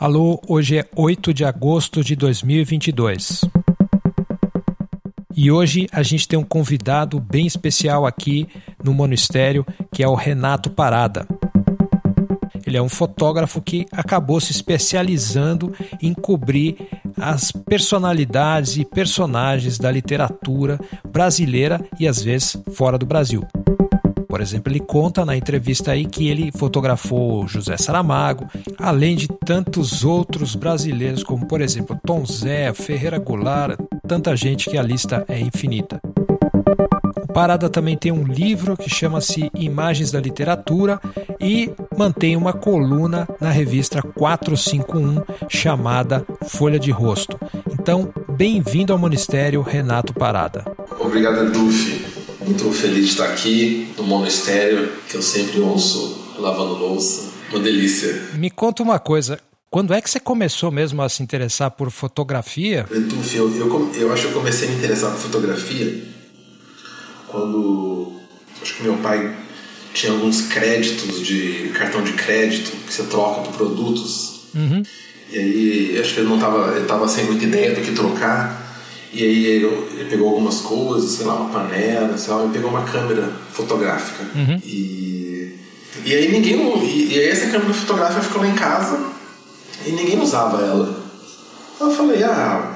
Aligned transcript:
Alô, 0.00 0.40
hoje 0.48 0.78
é 0.78 0.88
8 0.96 1.34
de 1.34 1.44
agosto 1.44 2.02
de 2.02 2.16
2022. 2.16 3.42
E 5.36 5.50
hoje 5.50 5.86
a 5.92 6.02
gente 6.02 6.26
tem 6.26 6.38
um 6.38 6.42
convidado 6.42 7.20
bem 7.20 7.46
especial 7.46 8.06
aqui 8.06 8.48
no 8.82 8.94
Monistério, 8.94 9.62
que 9.92 10.02
é 10.02 10.08
o 10.08 10.14
Renato 10.14 10.70
Parada. 10.70 11.28
Ele 12.66 12.78
é 12.78 12.82
um 12.82 12.88
fotógrafo 12.88 13.60
que 13.60 13.86
acabou 13.92 14.40
se 14.40 14.52
especializando 14.52 15.70
em 16.00 16.14
cobrir 16.14 16.78
as 17.18 17.52
personalidades 17.52 18.78
e 18.78 18.86
personagens 18.86 19.76
da 19.76 19.92
literatura 19.92 20.80
brasileira 21.12 21.78
e 21.98 22.08
às 22.08 22.22
vezes 22.22 22.56
fora 22.72 22.96
do 22.96 23.04
Brasil. 23.04 23.46
Por 24.30 24.40
exemplo, 24.40 24.72
ele 24.72 24.78
conta 24.78 25.24
na 25.24 25.36
entrevista 25.36 25.90
aí 25.90 26.06
que 26.06 26.28
ele 26.28 26.52
fotografou 26.52 27.48
José 27.48 27.76
Saramago, 27.76 28.46
além 28.78 29.16
de 29.16 29.26
tantos 29.26 30.04
outros 30.04 30.54
brasileiros, 30.54 31.24
como 31.24 31.46
por 31.46 31.60
exemplo 31.60 31.98
Tom 32.06 32.24
Zé, 32.24 32.72
Ferreira 32.72 33.18
Goulart, 33.18 33.76
tanta 34.06 34.36
gente 34.36 34.70
que 34.70 34.78
a 34.78 34.82
lista 34.82 35.24
é 35.26 35.40
infinita. 35.40 36.00
O 37.24 37.32
Parada 37.32 37.68
também 37.68 37.96
tem 37.96 38.12
um 38.12 38.22
livro 38.22 38.76
que 38.76 38.88
chama-se 38.88 39.50
Imagens 39.52 40.12
da 40.12 40.20
Literatura 40.20 41.00
e 41.40 41.72
mantém 41.96 42.36
uma 42.36 42.52
coluna 42.52 43.28
na 43.40 43.50
revista 43.50 44.00
451 44.00 45.22
chamada 45.48 46.24
Folha 46.46 46.78
de 46.78 46.92
Rosto. 46.92 47.36
Então, 47.72 48.12
bem-vindo 48.28 48.92
ao 48.92 48.98
Ministério, 48.98 49.60
Renato 49.60 50.14
Parada. 50.14 50.64
Obrigado, 51.00 51.50
Dufi. 51.50 51.99
Muito 52.44 52.72
feliz 52.72 53.06
de 53.06 53.10
estar 53.10 53.26
aqui 53.26 53.92
no 53.96 54.04
monastério, 54.04 54.90
que 55.08 55.16
eu 55.16 55.22
sempre 55.22 55.60
ouço 55.60 56.34
lavando 56.38 56.74
louça. 56.74 57.30
Uma 57.50 57.60
delícia. 57.60 58.30
Me 58.34 58.50
conta 58.50 58.82
uma 58.82 58.98
coisa. 58.98 59.38
Quando 59.70 59.94
é 59.94 60.00
que 60.00 60.10
você 60.10 60.18
começou 60.18 60.70
mesmo 60.70 61.00
a 61.02 61.08
se 61.08 61.22
interessar 61.22 61.70
por 61.70 61.90
fotografia? 61.90 62.86
Tuf, 63.08 63.36
eu, 63.36 63.56
eu, 63.56 63.92
eu 63.94 64.12
acho 64.12 64.22
que 64.22 64.28
eu 64.28 64.34
comecei 64.34 64.68
a 64.68 64.70
me 64.70 64.78
interessar 64.78 65.12
por 65.12 65.20
fotografia 65.20 66.02
quando 67.28 68.12
acho 68.60 68.74
que 68.74 68.82
meu 68.82 68.96
pai 68.96 69.34
tinha 69.94 70.12
alguns 70.12 70.42
créditos 70.42 71.24
de 71.24 71.70
cartão 71.74 72.02
de 72.02 72.12
crédito 72.12 72.70
que 72.86 72.92
você 72.92 73.04
troca 73.04 73.42
por 73.42 73.54
produtos. 73.54 74.40
Uhum. 74.54 74.82
E 75.30 75.38
aí 75.38 75.98
acho 76.00 76.14
que 76.14 76.20
ele 76.20 76.28
não 76.28 76.36
estava 76.36 76.76
ele 76.76 76.86
tava 76.86 77.06
sem 77.06 77.24
muita 77.24 77.44
ideia 77.44 77.74
do 77.74 77.80
que 77.80 77.92
trocar. 77.92 78.69
E 79.12 79.24
aí 79.24 79.46
ele, 79.46 79.66
ele, 79.66 80.08
pegou 80.08 80.28
algumas 80.28 80.60
coisas, 80.60 81.10
sei 81.10 81.26
lá, 81.26 81.34
uma 81.34 81.50
panela, 81.50 82.16
sei 82.16 82.32
lá, 82.32 82.44
e 82.44 82.50
pegou 82.50 82.70
uma 82.70 82.84
câmera 82.84 83.28
fotográfica. 83.52 84.22
Uhum. 84.34 84.60
E, 84.64 85.58
e 86.04 86.14
aí 86.14 86.30
ninguém. 86.30 86.56
E, 86.84 87.14
e 87.14 87.18
aí 87.18 87.28
essa 87.28 87.50
câmera 87.50 87.74
fotográfica 87.74 88.22
ficou 88.22 88.42
lá 88.42 88.48
em 88.48 88.54
casa 88.54 88.98
e 89.86 89.90
ninguém 89.90 90.20
usava 90.20 90.64
ela. 90.64 91.00
Eu 91.80 91.90
falei, 91.90 92.22
ah, 92.22 92.72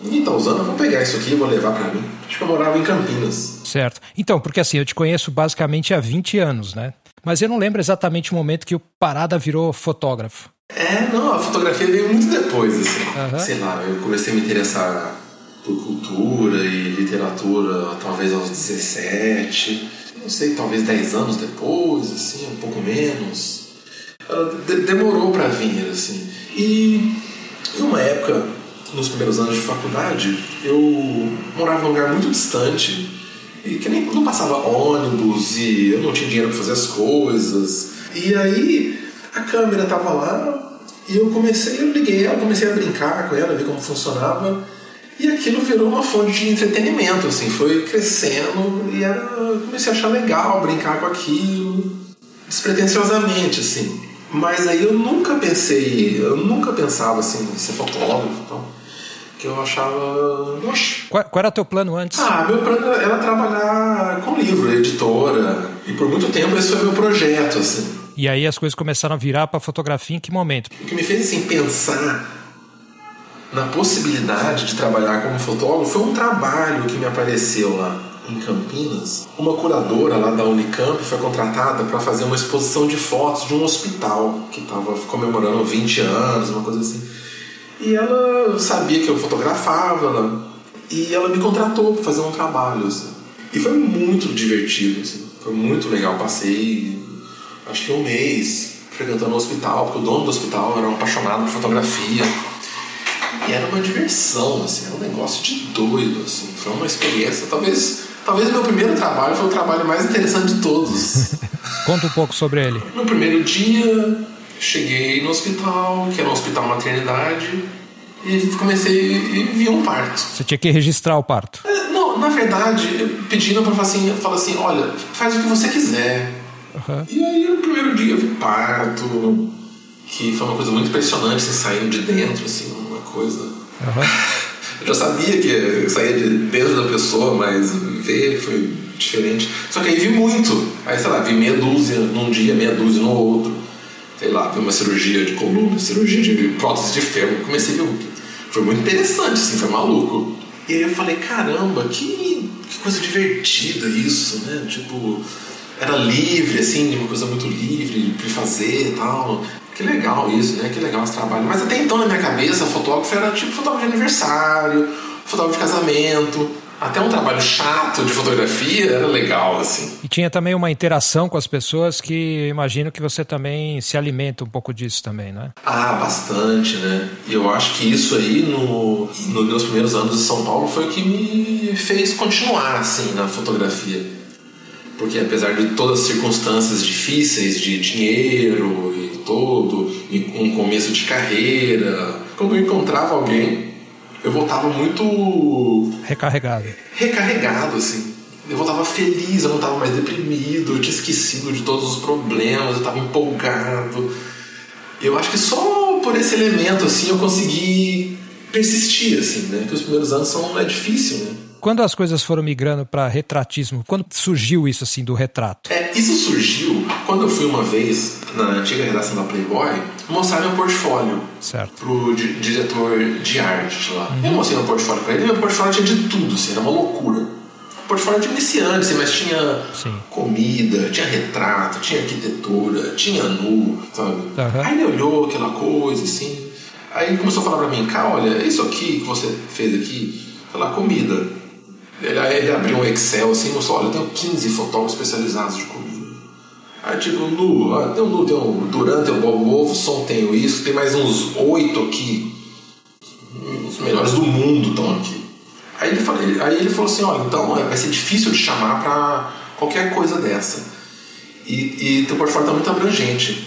ninguém 0.00 0.24
tá 0.24 0.30
usando, 0.30 0.58
eu 0.58 0.64
vou 0.64 0.74
pegar 0.76 1.02
isso 1.02 1.16
aqui 1.16 1.32
e 1.32 1.34
vou 1.34 1.48
levar 1.48 1.72
para 1.72 1.92
mim. 1.92 2.02
Acho 2.26 2.38
que 2.38 2.42
eu 2.42 2.48
morava 2.48 2.78
em 2.78 2.82
Campinas. 2.82 3.60
Certo. 3.64 4.00
Então, 4.16 4.40
porque 4.40 4.60
assim, 4.60 4.78
eu 4.78 4.84
te 4.84 4.94
conheço 4.94 5.30
basicamente 5.30 5.92
há 5.92 6.00
20 6.00 6.38
anos, 6.38 6.74
né? 6.74 6.94
Mas 7.24 7.42
eu 7.42 7.48
não 7.48 7.58
lembro 7.58 7.80
exatamente 7.80 8.32
o 8.32 8.34
momento 8.34 8.66
que 8.66 8.74
o 8.74 8.80
Parada 9.00 9.36
virou 9.36 9.72
fotógrafo. 9.72 10.48
É, 10.68 11.12
não, 11.12 11.34
a 11.34 11.38
fotografia 11.38 11.86
veio 11.86 12.08
muito 12.08 12.26
depois, 12.28 12.74
assim. 12.74 13.34
Uhum. 13.34 13.38
Sei 13.38 13.58
lá, 13.58 13.82
eu 13.82 14.00
comecei 14.00 14.32
a 14.32 14.36
me 14.36 14.42
interessar 14.42 15.14
por 15.66 15.84
cultura 15.84 16.64
e 16.64 16.90
literatura 16.90 17.96
talvez 18.00 18.32
aos 18.32 18.48
17, 18.48 19.90
não 20.22 20.30
sei, 20.30 20.54
talvez 20.54 20.84
10 20.84 21.14
anos 21.14 21.36
depois, 21.36 22.12
assim, 22.12 22.46
um 22.52 22.56
pouco 22.56 22.80
menos. 22.80 23.66
De 24.66 24.76
demorou 24.82 25.32
para 25.32 25.48
vir, 25.48 25.88
assim. 25.90 26.28
E 26.56 27.16
em 27.78 27.82
uma 27.82 28.00
época, 28.00 28.46
nos 28.94 29.08
primeiros 29.08 29.38
anos 29.40 29.56
de 29.56 29.60
faculdade, 29.60 30.38
eu 30.64 30.80
morava 31.56 31.82
num 31.82 31.88
lugar 31.88 32.12
muito 32.12 32.30
distante 32.30 33.10
e 33.64 33.74
que 33.74 33.88
nem 33.88 34.06
não 34.06 34.24
passava 34.24 34.56
ônibus 34.68 35.56
e 35.58 35.90
eu 35.90 36.00
não 36.00 36.12
tinha 36.12 36.28
dinheiro 36.28 36.48
para 36.48 36.58
fazer 36.58 36.72
as 36.72 36.86
coisas. 36.86 37.90
E 38.14 38.34
aí 38.34 38.98
a 39.34 39.42
câmera 39.42 39.84
tava 39.84 40.12
lá 40.12 40.80
e 41.08 41.16
eu 41.16 41.30
comecei, 41.30 41.80
eu 41.80 41.92
liguei 41.92 42.24
ela, 42.24 42.38
comecei 42.38 42.70
a 42.70 42.74
brincar 42.74 43.28
com 43.28 43.34
ela, 43.34 43.54
ver 43.54 43.64
como 43.64 43.80
funcionava. 43.80 44.75
E 45.18 45.30
aquilo 45.30 45.60
virou 45.62 45.88
uma 45.88 46.02
fonte 46.02 46.32
de 46.32 46.50
entretenimento, 46.50 47.26
assim, 47.26 47.48
foi 47.48 47.84
crescendo 47.84 48.90
e 48.92 49.02
era, 49.02 49.20
comecei 49.64 49.92
a 49.92 49.96
achar 49.96 50.08
legal 50.08 50.60
brincar 50.60 51.00
com 51.00 51.06
aquilo, 51.06 51.96
despretensiosamente, 52.46 53.60
assim. 53.60 54.00
Mas 54.30 54.66
aí 54.66 54.82
eu 54.82 54.92
nunca 54.92 55.36
pensei, 55.36 56.20
eu 56.20 56.36
nunca 56.36 56.72
pensava 56.72 57.20
assim 57.20 57.48
em 57.50 57.56
ser 57.56 57.72
fotógrafo, 57.72 58.28
então, 58.44 58.64
que 59.38 59.46
eu 59.46 59.58
achava, 59.60 60.60
oxe. 60.68 61.04
Qual, 61.08 61.24
qual 61.24 61.40
era 61.40 61.48
o 61.48 61.52
teu 61.52 61.64
plano 61.64 61.96
antes? 61.96 62.18
Ah, 62.18 62.44
meu 62.46 62.58
plano 62.58 62.92
era 62.92 63.16
trabalhar 63.16 64.20
com 64.22 64.36
livro, 64.36 64.70
editora, 64.70 65.70
e 65.86 65.94
por 65.94 66.10
muito 66.10 66.28
tempo 66.30 66.56
esse 66.58 66.72
foi 66.72 66.82
meu 66.82 66.92
projeto, 66.92 67.58
assim. 67.58 67.96
E 68.16 68.28
aí 68.28 68.46
as 68.46 68.58
coisas 68.58 68.74
começaram 68.74 69.14
a 69.14 69.18
virar 69.18 69.46
para 69.46 69.60
fotografia 69.60 70.16
em 70.16 70.20
que 70.20 70.30
momento? 70.30 70.70
O 70.82 70.84
que 70.84 70.94
me 70.94 71.02
fez 71.02 71.26
assim 71.26 71.42
pensar 71.42 72.45
na 73.52 73.66
possibilidade 73.66 74.66
de 74.66 74.74
trabalhar 74.74 75.22
como 75.22 75.38
fotógrafo 75.38 75.90
foi 75.90 76.02
um 76.02 76.12
trabalho 76.12 76.84
que 76.84 76.96
me 76.96 77.06
apareceu 77.06 77.76
lá 77.76 78.06
em 78.28 78.40
Campinas. 78.40 79.28
Uma 79.38 79.54
curadora 79.54 80.16
lá 80.16 80.30
da 80.32 80.44
Unicamp 80.44 81.02
foi 81.02 81.18
contratada 81.18 81.84
para 81.84 82.00
fazer 82.00 82.24
uma 82.24 82.36
exposição 82.36 82.86
de 82.86 82.96
fotos 82.96 83.46
de 83.46 83.54
um 83.54 83.62
hospital 83.62 84.48
que 84.50 84.60
estava 84.60 84.92
comemorando 85.06 85.64
20 85.64 86.00
anos, 86.00 86.50
uma 86.50 86.62
coisa 86.62 86.80
assim. 86.80 87.02
E 87.80 87.94
ela 87.94 88.58
sabia 88.58 89.00
que 89.00 89.08
eu 89.08 89.18
fotografava 89.18 90.06
ela, 90.06 90.46
e 90.90 91.14
ela 91.14 91.28
me 91.28 91.38
contratou 91.38 91.94
para 91.94 92.04
fazer 92.04 92.20
um 92.20 92.32
trabalho. 92.32 92.86
Assim. 92.86 93.10
E 93.52 93.60
foi 93.60 93.72
muito 93.72 94.28
divertido, 94.34 95.02
assim. 95.02 95.26
foi 95.42 95.52
muito 95.52 95.88
legal. 95.88 96.16
Passei 96.18 96.98
acho 97.68 97.86
que 97.86 97.92
um 97.92 98.02
mês 98.02 98.76
frequentando 98.90 99.32
o 99.32 99.36
hospital, 99.36 99.86
porque 99.86 99.98
o 99.98 100.02
dono 100.02 100.24
do 100.24 100.30
hospital 100.30 100.74
era 100.78 100.88
um 100.88 100.94
apaixonado 100.94 101.42
por 101.42 101.50
fotografia. 101.50 102.24
E 103.48 103.52
era 103.52 103.66
uma 103.66 103.80
diversão, 103.80 104.64
assim, 104.64 104.86
era 104.86 104.96
um 104.96 104.98
negócio 104.98 105.42
de 105.42 105.66
doido, 105.66 106.22
assim. 106.24 106.48
Foi 106.56 106.72
uma 106.72 106.86
experiência, 106.86 107.46
talvez, 107.48 108.04
talvez 108.24 108.50
meu 108.50 108.62
primeiro 108.62 108.94
trabalho 108.94 109.36
foi 109.36 109.46
o 109.46 109.50
trabalho 109.50 109.86
mais 109.86 110.04
interessante 110.04 110.54
de 110.54 110.60
todos. 110.60 111.34
Conta 111.86 112.06
um 112.06 112.10
pouco 112.10 112.34
sobre 112.34 112.64
ele. 112.64 112.82
No 112.94 113.04
primeiro 113.04 113.44
dia, 113.44 114.18
cheguei 114.58 115.22
no 115.22 115.30
hospital, 115.30 116.08
que 116.12 116.20
era 116.20 116.28
um 116.28 116.32
hospital 116.32 116.66
maternidade, 116.66 117.64
e 118.24 118.40
comecei 118.58 119.12
e 119.12 119.42
vi 119.54 119.68
um 119.68 119.82
parto. 119.82 120.18
Você 120.18 120.42
tinha 120.42 120.58
que 120.58 120.70
registrar 120.70 121.16
o 121.16 121.22
parto? 121.22 121.60
Não, 121.92 122.18
na 122.18 122.28
verdade, 122.28 122.88
pedindo 123.28 123.62
para 123.62 123.82
assim, 123.82 124.12
falar 124.20 124.34
assim, 124.34 124.56
olha, 124.56 124.92
faz 125.12 125.36
o 125.36 125.42
que 125.42 125.48
você 125.48 125.68
quiser. 125.68 126.32
Uhum. 126.74 127.06
E 127.08 127.24
aí 127.24 127.48
no 127.48 127.58
primeiro 127.58 127.94
dia 127.94 128.14
eu 128.14 128.18
vi 128.18 128.26
parto, 128.34 129.52
que 130.06 130.36
foi 130.36 130.46
uma 130.46 130.56
coisa 130.56 130.70
muito 130.70 130.88
impressionante, 130.88 131.36
assim, 131.36 131.52
saindo 131.52 131.88
de 131.88 132.00
dentro, 132.00 132.44
assim, 132.44 132.75
coisa. 133.16 133.40
Uhum. 133.40 134.02
Eu 134.80 134.88
já 134.88 134.94
sabia 134.94 135.38
que 135.38 135.88
saía 135.88 136.18
de 136.18 136.28
dentro 136.36 136.76
da 136.76 136.88
pessoa, 136.88 137.34
mas 137.34 137.72
ver 138.04 138.38
foi 138.38 138.74
diferente. 138.98 139.48
Só 139.70 139.80
que 139.80 139.88
aí 139.88 139.96
vi 139.96 140.10
muito. 140.10 140.70
Aí, 140.84 140.98
sei 140.98 141.08
lá, 141.08 141.20
vi 141.20 141.32
meia 141.32 141.54
dúzia 141.54 141.98
num 141.98 142.30
dia, 142.30 142.54
meia 142.54 142.74
dúzia 142.74 143.02
no 143.02 143.10
outro. 143.10 143.52
Sei 144.18 144.30
lá, 144.30 144.48
vi 144.48 144.60
uma 144.60 144.72
cirurgia 144.72 145.24
de 145.24 145.32
coluna, 145.32 145.78
cirurgia 145.78 146.22
de 146.22 146.48
prótese 146.58 146.92
de 146.92 147.00
fêmur. 147.00 147.40
Comecei 147.44 147.80
a 147.80 147.82
ver. 147.84 147.98
Foi 148.50 148.62
muito 148.62 148.80
interessante, 148.82 149.32
assim, 149.32 149.58
foi 149.58 149.70
maluco. 149.70 150.36
E 150.68 150.74
aí 150.74 150.82
eu 150.82 150.90
falei, 150.90 151.16
caramba, 151.16 151.84
que, 151.84 152.50
que 152.68 152.78
coisa 152.82 153.00
divertida 153.00 153.88
isso, 153.88 154.42
né? 154.46 154.66
Tipo, 154.68 155.22
era 155.80 155.96
livre, 155.96 156.58
assim, 156.58 156.96
uma 156.96 157.08
coisa 157.08 157.26
muito 157.26 157.46
livre 157.46 158.00
de 158.00 158.30
fazer 158.30 158.88
e 158.88 158.96
tal. 158.96 159.44
Que 159.74 159.82
legal 159.82 160.30
isso, 160.30 160.62
né? 160.62 160.70
Que 160.72 160.80
legal 160.80 161.04
esse 161.04 161.12
trabalho. 161.12 161.44
Mas 161.44 161.62
até 161.62 161.78
então, 161.78 161.98
na 161.98 162.06
minha 162.06 162.18
cabeça, 162.18 162.64
fotógrafo 162.64 163.14
era 163.14 163.30
tipo 163.32 163.52
fotógrafo 163.52 163.86
de 163.86 163.92
aniversário, 163.92 164.88
fotógrafo 165.26 165.58
de 165.58 165.66
casamento. 165.66 166.50
Até 166.78 167.00
um 167.00 167.08
trabalho 167.08 167.40
chato 167.40 168.04
de 168.04 168.12
fotografia 168.12 168.90
era 168.90 169.06
legal, 169.06 169.58
assim. 169.58 169.98
E 170.04 170.08
tinha 170.08 170.28
também 170.28 170.54
uma 170.54 170.70
interação 170.70 171.26
com 171.26 171.38
as 171.38 171.46
pessoas 171.46 172.02
que 172.02 172.48
imagino 172.48 172.92
que 172.92 173.00
você 173.00 173.24
também 173.24 173.80
se 173.80 173.96
alimenta 173.96 174.44
um 174.44 174.46
pouco 174.46 174.74
disso 174.74 175.02
também, 175.02 175.32
né? 175.32 175.52
Ah, 175.64 175.94
bastante, 175.94 176.76
né? 176.76 177.08
E 177.26 177.32
eu 177.32 177.48
acho 177.48 177.74
que 177.74 177.90
isso 177.90 178.14
aí, 178.16 178.42
no, 178.42 179.06
nos 179.06 179.46
meus 179.46 179.62
primeiros 179.62 179.94
anos 179.94 180.20
em 180.20 180.24
São 180.24 180.44
Paulo, 180.44 180.68
foi 180.68 180.86
o 180.86 180.90
que 180.90 181.00
me 181.00 181.74
fez 181.74 182.12
continuar, 182.12 182.76
assim, 182.76 183.14
na 183.14 183.26
fotografia. 183.26 184.25
Porque 184.98 185.18
apesar 185.18 185.54
de 185.54 185.74
todas 185.74 186.00
as 186.00 186.06
circunstâncias 186.06 186.84
difíceis 186.84 187.60
de 187.60 187.78
dinheiro 187.78 188.94
e 188.96 189.18
todo, 189.18 189.94
e 190.10 190.32
um 190.34 190.56
começo 190.56 190.92
de 190.92 191.04
carreira, 191.04 192.20
quando 192.36 192.56
eu 192.56 192.62
encontrava 192.62 193.14
alguém, 193.14 193.74
eu 194.24 194.32
voltava 194.32 194.68
muito 194.68 195.92
recarregado. 196.02 196.66
Recarregado, 196.94 197.76
assim. 197.76 198.14
Eu 198.48 198.56
voltava 198.56 198.84
feliz, 198.84 199.42
eu 199.42 199.50
não 199.50 199.56
estava 199.56 199.76
mais 199.76 199.94
deprimido, 199.94 200.72
eu 200.72 200.80
tinha 200.80 200.94
esquecido 200.94 201.52
de 201.52 201.62
todos 201.62 201.96
os 201.96 202.02
problemas, 202.02 202.72
eu 202.72 202.78
estava 202.78 202.98
empolgado. 202.98 204.10
Eu 205.02 205.18
acho 205.18 205.30
que 205.30 205.38
só 205.38 206.00
por 206.02 206.16
esse 206.16 206.36
elemento, 206.36 206.84
assim, 206.84 207.08
eu 207.08 207.18
consegui 207.18 208.16
persistir, 208.52 209.18
assim, 209.18 209.48
né? 209.48 209.66
Que 209.68 209.74
os 209.74 209.82
primeiros 209.82 210.12
anos 210.12 210.28
são 210.28 210.58
é 210.58 210.64
difícil, 210.64 211.18
né? 211.18 211.45
Quando 211.66 211.82
as 211.82 211.96
coisas 211.96 212.22
foram 212.22 212.44
migrando 212.44 212.86
para 212.86 213.08
retratismo, 213.08 213.82
quando 213.88 214.06
surgiu 214.10 214.68
isso 214.68 214.84
assim 214.84 215.02
do 215.02 215.14
retrato? 215.14 215.68
É, 215.72 215.90
isso 215.96 216.14
surgiu 216.14 216.86
quando 217.04 217.22
eu 217.22 217.28
fui 217.28 217.44
uma 217.44 217.64
vez 217.64 218.20
na 218.36 218.44
antiga 218.50 218.84
redação 218.84 219.16
da 219.16 219.24
Playboy 219.24 219.82
mostrar 220.08 220.42
meu 220.42 220.52
portfólio 220.52 221.20
certo. 221.40 221.72
pro 221.80 222.14
di 222.14 222.34
diretor 222.34 223.18
de 223.18 223.40
arte 223.40 223.92
lá. 223.94 224.10
Uhum. 224.10 224.26
Eu 224.26 224.32
mostrei 224.34 224.58
meu 224.58 224.66
portfólio 224.68 225.02
para 225.02 225.14
ele, 225.14 225.24
meu 225.24 225.38
portfólio 225.38 225.72
tinha 225.72 225.86
de 225.86 226.08
tudo, 226.08 226.36
assim, 226.36 226.52
era 226.52 226.60
uma 226.60 226.70
loucura. 226.70 227.26
Portfólio 227.88 228.20
de 228.20 228.28
iniciante, 228.28 228.86
assim, 228.86 228.94
mas 228.94 229.10
tinha 229.10 229.62
Sim. 229.74 229.96
comida, 230.08 230.88
tinha 230.90 231.06
retrato, 231.08 231.80
tinha 231.80 232.00
arquitetura, 232.00 232.94
tinha 232.94 233.24
nu, 233.24 233.82
sabe? 233.92 234.12
Uhum. 234.12 234.62
Aí 234.64 234.72
ele 234.72 234.84
olhou 234.84 235.24
aquela 235.24 235.50
coisa, 235.50 236.04
assim. 236.04 236.46
Aí 236.94 237.16
começou 237.16 237.42
a 237.42 237.44
falar 237.44 237.66
pra 237.66 237.76
mim, 237.76 237.86
cá, 237.86 238.06
olha, 238.06 238.40
isso 238.46 238.62
aqui 238.62 239.00
que 239.00 239.04
você 239.04 239.36
fez 239.52 239.74
aqui, 239.74 240.28
falar 240.52 240.70
comida. 240.70 241.34
Ele, 242.02 242.18
ele 242.18 242.52
abriu 242.52 242.76
um 242.76 242.84
Excel 242.84 243.30
assim 243.30 243.52
mostrou, 243.52 243.78
olha, 243.78 243.86
eu 243.86 243.92
tenho 243.92 244.06
15 244.10 244.48
fotógrafos 244.50 244.92
especializados 244.92 245.56
de 245.56 245.64
comida. 245.64 246.06
Aí 246.82 246.98
tipo, 246.98 247.26
nu, 247.26 247.74
ah, 247.74 247.88
tem 247.88 248.02
um 248.02 248.08
nu, 248.08 248.24
tem 248.24 248.36
um 248.36 248.68
Duran, 248.68 249.02
tem 249.02 249.14
Bob 249.20 250.06
tenho 250.06 250.34
isso, 250.34 250.62
tem 250.62 250.72
mais 250.72 250.94
uns 250.94 251.36
oito 251.36 251.80
aqui. 251.80 252.32
Os 253.68 253.78
melhores 253.78 254.12
do 254.12 254.22
mundo 254.22 254.70
estão 254.70 254.94
aqui. 254.94 255.24
Aí 255.80 255.90
ele, 255.90 256.00
falou, 256.00 256.22
aí 256.22 256.56
ele 256.56 256.70
falou 256.70 256.90
assim, 256.90 257.02
olha, 257.02 257.24
então 257.24 257.54
vai 257.54 257.76
ser 257.76 257.88
difícil 257.88 258.30
de 258.30 258.38
chamar 258.38 258.82
para 258.82 259.32
qualquer 259.58 259.94
coisa 259.94 260.20
dessa. 260.20 260.64
E, 261.46 262.00
e 262.00 262.06
teu 262.06 262.16
portfólio 262.16 262.46
está 262.46 262.52
muito 262.52 262.70
abrangente. 262.70 263.46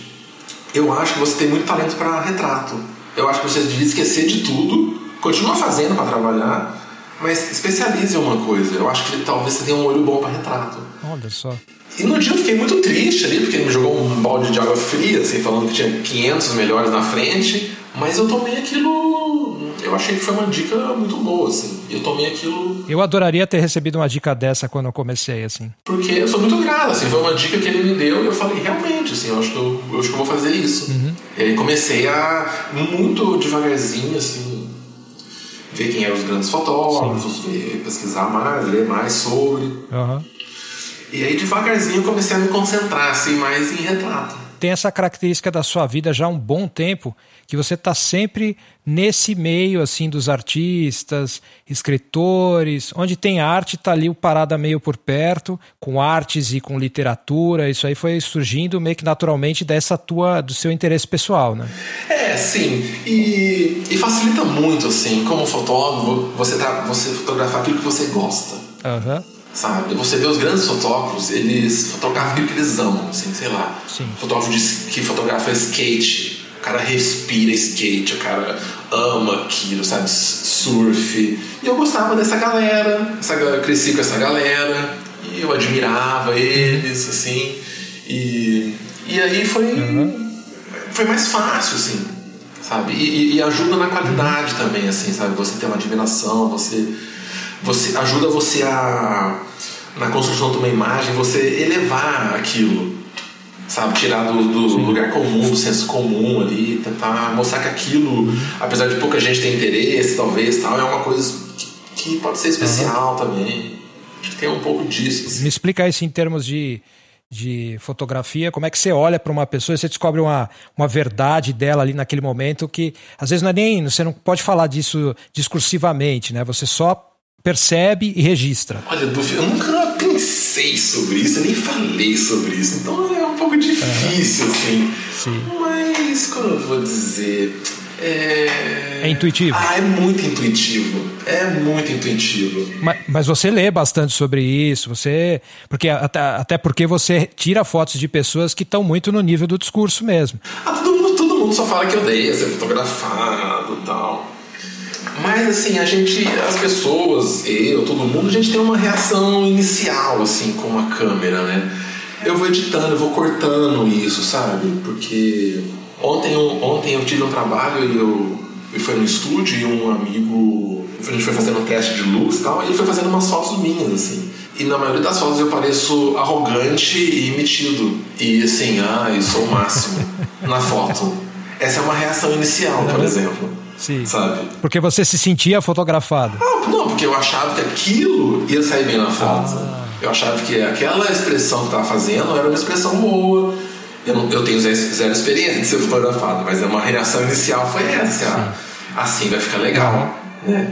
Eu 0.74 0.92
acho 0.94 1.14
que 1.14 1.20
você 1.20 1.38
tem 1.38 1.48
muito 1.48 1.66
talento 1.66 1.96
para 1.96 2.22
retrato. 2.22 2.76
Eu 3.18 3.28
acho 3.28 3.42
que 3.42 3.50
você 3.50 3.62
devia 3.62 3.88
esquecer 3.88 4.28
de 4.28 4.42
tudo, 4.42 5.00
continua 5.20 5.56
fazendo 5.56 5.96
para 5.96 6.06
trabalhar, 6.06 6.79
mas 7.22 7.52
especialize 7.52 8.16
em 8.16 8.20
uma 8.20 8.46
coisa. 8.46 8.76
Eu 8.76 8.90
acho 8.90 9.12
que 9.12 9.24
talvez 9.24 9.54
você 9.54 9.66
tenha 9.66 9.78
um 9.78 9.86
olho 9.86 10.04
bom 10.04 10.18
para 10.18 10.30
retrato. 10.30 10.78
Olha 11.04 11.30
só. 11.30 11.56
E 11.98 12.04
no 12.04 12.18
dia 12.18 12.32
eu 12.32 12.38
fiquei 12.38 12.56
muito 12.56 12.78
triste 12.78 13.26
ali, 13.26 13.40
porque 13.42 13.58
ele 13.58 13.66
me 13.66 13.72
jogou 13.72 14.00
um 14.00 14.22
balde 14.22 14.52
de 14.52 14.60
água 14.60 14.76
fria, 14.78 15.20
assim, 15.20 15.42
falando 15.42 15.68
que 15.68 15.74
tinha 15.74 16.02
500 16.02 16.54
melhores 16.54 16.92
na 16.92 17.02
frente, 17.02 17.74
mas 17.96 18.18
eu 18.18 18.28
tomei 18.28 18.58
aquilo. 18.58 19.74
Eu 19.82 19.96
achei 19.96 20.16
que 20.16 20.24
foi 20.24 20.34
uma 20.34 20.48
dica 20.48 20.76
muito 20.94 21.18
boa, 21.18 21.50
assim. 21.50 21.80
Eu 21.90 22.02
tomei 22.02 22.28
aquilo. 22.28 22.86
Eu 22.88 23.02
adoraria 23.02 23.46
ter 23.48 23.60
recebido 23.60 23.98
uma 23.98 24.08
dica 24.08 24.34
dessa 24.34 24.70
quando 24.70 24.86
eu 24.86 24.94
comecei, 24.94 25.44
assim. 25.44 25.72
Porque 25.84 26.12
eu 26.12 26.28
sou 26.28 26.40
muito 26.40 26.58
grato, 26.58 26.92
assim. 26.92 27.10
Foi 27.10 27.20
uma 27.20 27.34
dica 27.34 27.58
que 27.58 27.68
ele 27.68 27.84
me 27.84 27.96
deu 27.96 28.24
e 28.24 28.28
eu 28.28 28.34
falei, 28.34 28.62
realmente, 28.62 29.14
assim, 29.14 29.30
eu 29.30 29.40
acho 29.40 29.52
que 29.52 29.58
eu, 29.58 29.84
eu 29.92 30.00
acho 30.00 30.10
que 30.10 30.14
eu 30.14 30.24
vou 30.24 30.26
fazer 30.26 30.52
isso. 30.52 30.92
Uhum. 30.92 31.14
E 31.38 31.44
aí 31.44 31.56
comecei 31.56 32.08
a, 32.08 32.70
muito 32.74 33.38
devagarzinho, 33.38 34.18
assim, 34.18 34.59
ver 35.80 35.94
quem 35.94 36.04
eram 36.04 36.16
os 36.16 36.24
grandes 36.24 36.50
fotógrafos, 36.50 37.40
ver, 37.46 37.82
pesquisar 37.86 38.30
mais, 38.30 38.68
ler 38.68 38.86
mais 38.86 39.14
sobre. 39.14 39.64
Uhum. 39.64 40.24
E 41.12 41.24
aí 41.24 41.38
devagarzinho 41.38 42.04
comecei 42.04 42.36
a 42.36 42.40
me 42.40 42.50
concentrar 42.50 43.12
assim, 43.12 43.36
mais 43.36 43.72
em 43.72 43.82
retrato. 43.82 44.36
Tem 44.60 44.72
essa 44.72 44.92
característica 44.92 45.50
da 45.50 45.64
sua 45.64 45.88
vida 45.88 46.12
já 46.12 46.26
há 46.26 46.30
um 46.30 46.38
bom 46.38 46.68
tempo 46.68 47.16
que 47.48 47.56
você 47.56 47.76
está 47.76 47.96
sempre 47.96 48.58
nesse 48.86 49.34
meio 49.36 49.82
assim 49.82 50.10
dos 50.10 50.28
artistas, 50.28 51.42
escritores, 51.68 52.92
onde 52.96 53.16
tem 53.16 53.40
arte, 53.40 53.76
está 53.76 53.92
ali 53.92 54.10
o 54.10 54.14
Parada 54.14 54.58
meio 54.58 54.80
por 54.80 54.98
perto, 54.98 55.60
com 55.80 56.02
artes 56.02 56.54
e 56.54 56.60
com 56.60 56.78
literatura. 56.78 57.70
Isso 57.70 57.88
aí 57.88 57.96
foi 57.96 58.20
surgindo 58.20 58.82
meio 58.82 58.96
que 58.96 59.06
naturalmente 59.06 59.64
dessa 59.64 59.98
tua, 59.98 60.42
do 60.42 60.54
seu 60.54 60.72
interesse 60.72 61.08
pessoal, 61.08 61.56
né? 61.56 61.68
É, 62.10 62.36
sim. 62.36 62.84
E, 63.06 63.84
e 63.90 63.98
facilita 63.98 64.44
muito, 64.44 64.88
assim, 64.88 65.24
como 65.24 65.46
fotógrafo, 65.46 66.34
você, 66.36 66.58
tá, 66.58 66.82
você 66.82 67.10
fotografar 67.12 67.62
aquilo 67.62 67.78
que 67.78 67.86
você 67.86 68.08
gosta. 68.08 68.56
Uhum. 68.56 69.39
Sabe? 69.54 69.94
Você 69.96 70.18
vê 70.18 70.28
os 70.28 70.38
grandes 70.38 70.66
fotógrafos, 70.66 71.32
eles 71.32 71.92
fotografam 71.92 72.32
aquilo 72.32 72.48
que 72.48 72.54
eles 72.54 72.78
amam, 72.80 73.10
assim, 73.10 73.34
sei 73.34 73.48
lá. 73.48 73.78
Sim. 73.88 74.08
Fotógrafo 74.20 74.52
de, 74.52 74.60
que 74.92 75.02
fotografa 75.02 75.52
skate 75.52 76.40
o 76.60 76.62
cara 76.62 76.80
respira 76.80 77.54
skate, 77.54 78.16
o 78.16 78.18
cara 78.18 78.60
ama 78.92 79.44
aquilo, 79.44 79.84
sabe? 79.84 80.10
Surf. 80.10 81.40
E 81.64 81.66
eu 81.66 81.76
gostava 81.76 82.18
dessa 82.18 82.36
galera, 82.36 83.18
essa, 83.18 83.34
eu 83.36 83.62
cresci 83.62 83.94
com 83.94 84.02
essa 84.02 84.18
galera, 84.18 84.98
e 85.32 85.40
eu 85.40 85.54
admirava 85.54 86.38
eles, 86.38 87.08
assim. 87.08 87.56
E, 88.06 88.76
e 89.08 89.22
aí 89.22 89.46
foi, 89.46 89.72
uhum. 89.72 90.44
foi 90.92 91.06
mais 91.06 91.30
fácil, 91.30 91.78
assim, 91.78 92.06
sabe? 92.62 92.92
E, 92.92 93.36
e, 93.36 93.42
ajuda 93.42 93.78
na 93.78 93.88
qualidade 93.88 94.56
também, 94.56 94.88
assim, 94.90 95.14
sabe? 95.14 95.36
Você 95.36 95.58
tem 95.60 95.70
uma 95.70 95.78
admiração, 95.78 96.50
você, 96.50 96.94
você 97.64 97.98
ajuda 97.98 98.30
você 98.30 98.64
a, 98.64 99.42
na 99.98 100.10
construção 100.10 100.52
de 100.52 100.58
uma 100.58 100.68
imagem, 100.68 101.14
você 101.16 101.64
elevar 101.64 102.36
aquilo 102.36 103.00
sabe? 103.70 103.94
Tirar 104.00 104.24
do, 104.24 104.44
do 104.44 104.78
lugar 104.78 105.12
comum, 105.12 105.48
do 105.48 105.56
senso 105.56 105.86
comum 105.86 106.42
ali, 106.42 106.82
tentar 106.84 107.34
mostrar 107.36 107.62
que 107.62 107.68
aquilo, 107.68 108.34
apesar 108.60 108.88
de 108.88 108.96
pouca 108.96 109.20
gente 109.20 109.40
ter 109.42 109.56
interesse, 109.56 110.18
talvez, 110.18 110.58
tal, 110.58 110.78
é 110.78 110.84
uma 110.84 111.04
coisa 111.04 111.38
que, 111.56 111.68
que 111.96 112.20
pode 112.20 112.40
ser 112.40 112.50
especial 112.50 113.12
uhum. 113.12 113.18
também. 113.18 113.80
Acho 114.22 114.32
que 114.32 114.38
tem 114.38 114.50
um 114.50 114.60
pouco 114.60 114.86
disso. 114.86 115.28
Assim. 115.28 115.44
Me 115.44 115.48
explica 115.48 115.88
isso 115.88 116.04
em 116.04 116.10
termos 116.10 116.46
de, 116.46 116.82
de 117.30 117.78
fotografia, 117.80 118.52
como 118.52 118.66
é 118.66 118.70
que 118.70 118.78
você 118.78 118.92
olha 118.92 119.20
para 119.20 119.32
uma 119.32 119.46
pessoa 119.46 119.76
e 119.76 119.78
você 119.78 119.88
descobre 119.88 120.20
uma, 120.20 120.50
uma 120.76 120.88
verdade 120.88 121.54
dela 121.54 121.84
ali 121.84 121.94
naquele 121.94 122.22
momento 122.22 122.68
que 122.68 122.94
às 123.18 123.30
vezes 123.30 123.44
não 123.44 123.52
é 123.52 123.54
nem, 123.54 123.84
você 123.84 124.04
não 124.04 124.12
pode 124.12 124.42
falar 124.42 124.68
disso 124.68 125.16
discursivamente, 125.32 126.34
né? 126.34 126.44
Você 126.44 126.66
só 126.66 127.09
percebe 127.44 128.14
e 128.16 128.22
registra. 128.22 128.84
Olha, 128.88 129.02
eu 129.02 129.42
nunca 129.44 129.96
pensei 129.98 130.78
sobre 130.78 131.20
isso, 131.20 131.40
eu 131.40 131.46
nem 131.46 131.56
falei 131.56 132.18
sobre 132.18 132.56
isso, 132.56 132.80
então 132.82 133.16
é 133.16 133.26
um 133.26 133.36
pouco 133.36 133.58
difícil, 133.58 134.46
uhum. 134.46 134.52
assim. 134.52 134.94
Sim. 135.12 135.44
Mas, 135.60 136.28
como 136.28 136.50
eu 136.50 136.60
vou 136.60 136.82
dizer. 136.82 137.62
É... 138.02 139.02
é 139.04 139.10
intuitivo? 139.10 139.58
Ah, 139.60 139.78
é 139.78 139.82
muito 139.82 140.26
intuitivo. 140.26 141.10
É 141.26 141.46
muito 141.46 141.92
intuitivo. 141.92 142.74
Mas, 142.82 142.98
mas, 143.08 143.28
você 143.28 143.52
lê 143.52 143.70
bastante 143.70 144.14
sobre 144.14 144.42
isso, 144.42 144.90
você. 144.90 145.42
Porque, 145.68 145.90
até, 145.90 146.20
até 146.20 146.58
porque 146.58 146.88
você 146.88 147.30
tira 147.36 147.64
fotos 147.64 148.00
de 148.00 148.08
pessoas 148.08 148.54
que 148.54 148.64
estão 148.64 148.84
muito 148.84 149.12
no 149.12 149.22
nível 149.22 149.48
do 149.48 149.58
discurso 149.58 150.06
mesmo. 150.06 150.40
Ah, 150.66 150.72
todo 150.72 150.96
mundo, 150.96 151.16
todo 151.16 151.36
mundo 151.36 151.54
só 151.54 151.66
fala 151.66 151.86
que 151.88 151.98
odeia 151.98 152.34
ser 152.34 152.46
fotografado. 152.46 153.49
Mas 155.40 155.58
assim, 155.58 155.80
a 155.80 155.86
gente, 155.86 156.28
as 156.46 156.58
pessoas, 156.58 157.46
eu, 157.46 157.86
todo 157.86 158.00
mundo, 158.00 158.28
a 158.28 158.32
gente 158.32 158.52
tem 158.52 158.60
uma 158.60 158.76
reação 158.76 159.46
inicial 159.48 160.22
assim 160.22 160.52
com 160.52 160.78
a 160.78 160.84
câmera, 160.94 161.44
né? 161.44 161.72
Eu 162.26 162.38
vou 162.38 162.48
editando, 162.48 162.88
eu 162.88 162.98
vou 162.98 163.12
cortando 163.12 163.88
isso, 163.88 164.22
sabe? 164.22 164.70
Porque 164.84 165.64
ontem, 166.04 166.36
ontem 166.36 166.94
eu 166.96 167.06
tive 167.06 167.24
um 167.24 167.30
trabalho 167.30 167.86
e 167.86 167.98
eu, 167.98 168.38
eu 168.74 168.80
fui 168.82 168.96
no 168.96 169.06
estúdio 169.06 169.60
e 169.60 169.66
um 169.66 169.90
amigo, 169.90 170.86
a 171.08 171.10
gente 171.10 171.24
foi 171.24 171.34
fazendo 171.34 171.60
um 171.60 171.66
teste 171.66 171.94
de 171.94 172.02
luz 172.02 172.42
e 172.42 172.44
tal, 172.44 172.62
e 172.62 172.66
ele 172.66 172.74
foi 172.74 172.86
fazendo 172.86 173.08
umas 173.08 173.30
fotos 173.30 173.60
minhas, 173.60 173.94
assim. 173.94 174.30
E 174.60 174.66
na 174.66 174.78
maioria 174.78 175.00
das 175.02 175.18
fotos 175.18 175.40
eu 175.40 175.48
pareço 175.48 176.18
arrogante 176.18 176.98
e 176.98 177.34
metido. 177.38 177.98
E 178.20 178.44
assim, 178.44 178.82
ah, 178.82 179.10
eu 179.16 179.22
sou 179.22 179.46
o 179.46 179.52
máximo 179.52 180.06
na 180.44 180.60
foto. 180.60 181.14
Essa 181.62 181.80
é 181.80 181.84
uma 181.84 181.94
reação 181.94 182.34
inicial, 182.34 182.84
por 182.84 183.02
exemplo. 183.02 183.69
Sim. 183.80 184.06
Sabe? 184.06 184.42
Porque 184.62 184.80
você 184.80 185.06
se 185.06 185.18
sentia 185.18 185.62
fotografado. 185.62 186.38
Ah, 186.42 186.68
não, 186.68 186.90
porque 186.90 187.06
eu 187.06 187.16
achava 187.16 187.56
que 187.56 187.62
aquilo 187.62 188.46
ia 188.50 188.62
sair 188.62 188.86
bem 188.86 188.98
na 188.98 189.10
foto. 189.10 189.58
Ah. 189.58 189.86
Eu 190.02 190.10
achava 190.10 190.38
que 190.42 190.62
aquela 190.62 191.10
expressão 191.10 191.60
que 191.60 191.66
estava 191.66 191.84
fazendo 191.86 192.36
era 192.38 192.48
uma 192.48 192.54
expressão 192.54 192.98
boa. 192.98 193.56
Eu, 194.06 194.16
não, 194.16 194.30
eu 194.30 194.44
tenho 194.44 194.60
zero, 194.60 194.76
zero, 194.76 195.12
experiência 195.12 195.62
de 195.62 195.68
ser 195.68 195.78
fotografado, 195.78 196.44
mas 196.44 196.62
uma 196.62 196.82
reação 196.82 197.24
inicial 197.24 197.66
foi 197.72 197.84
essa. 197.84 198.54
Assim 198.96 199.30
vai 199.30 199.40
ficar 199.40 199.58
legal. 199.60 200.16
É. 200.48 200.68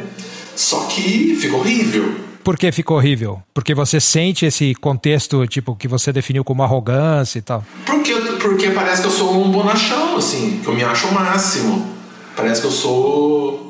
Só 0.55 0.81
que 0.85 1.35
ficou 1.39 1.59
horrível. 1.59 2.15
Por 2.43 2.57
que 2.57 2.71
ficou 2.71 2.97
horrível? 2.97 3.41
Porque 3.53 3.73
você 3.73 3.99
sente 3.99 4.45
esse 4.45 4.73
contexto, 4.75 5.45
tipo, 5.47 5.75
que 5.75 5.87
você 5.87 6.13
definiu 6.13 6.43
como 6.43 6.63
arrogância 6.63 7.39
e 7.39 7.41
tal? 7.41 7.63
Porque, 7.85 8.13
porque 8.41 8.69
parece 8.69 9.01
que 9.01 9.07
eu 9.07 9.11
sou 9.11 9.43
um 9.43 9.51
bonachão, 9.51 10.15
assim, 10.15 10.61
que 10.63 10.67
eu 10.67 10.73
me 10.73 10.83
acho 10.83 11.07
o 11.07 11.13
máximo. 11.13 11.96
Parece 12.37 12.61
que 12.61 12.67
eu 12.67 12.71
sou 12.71 13.67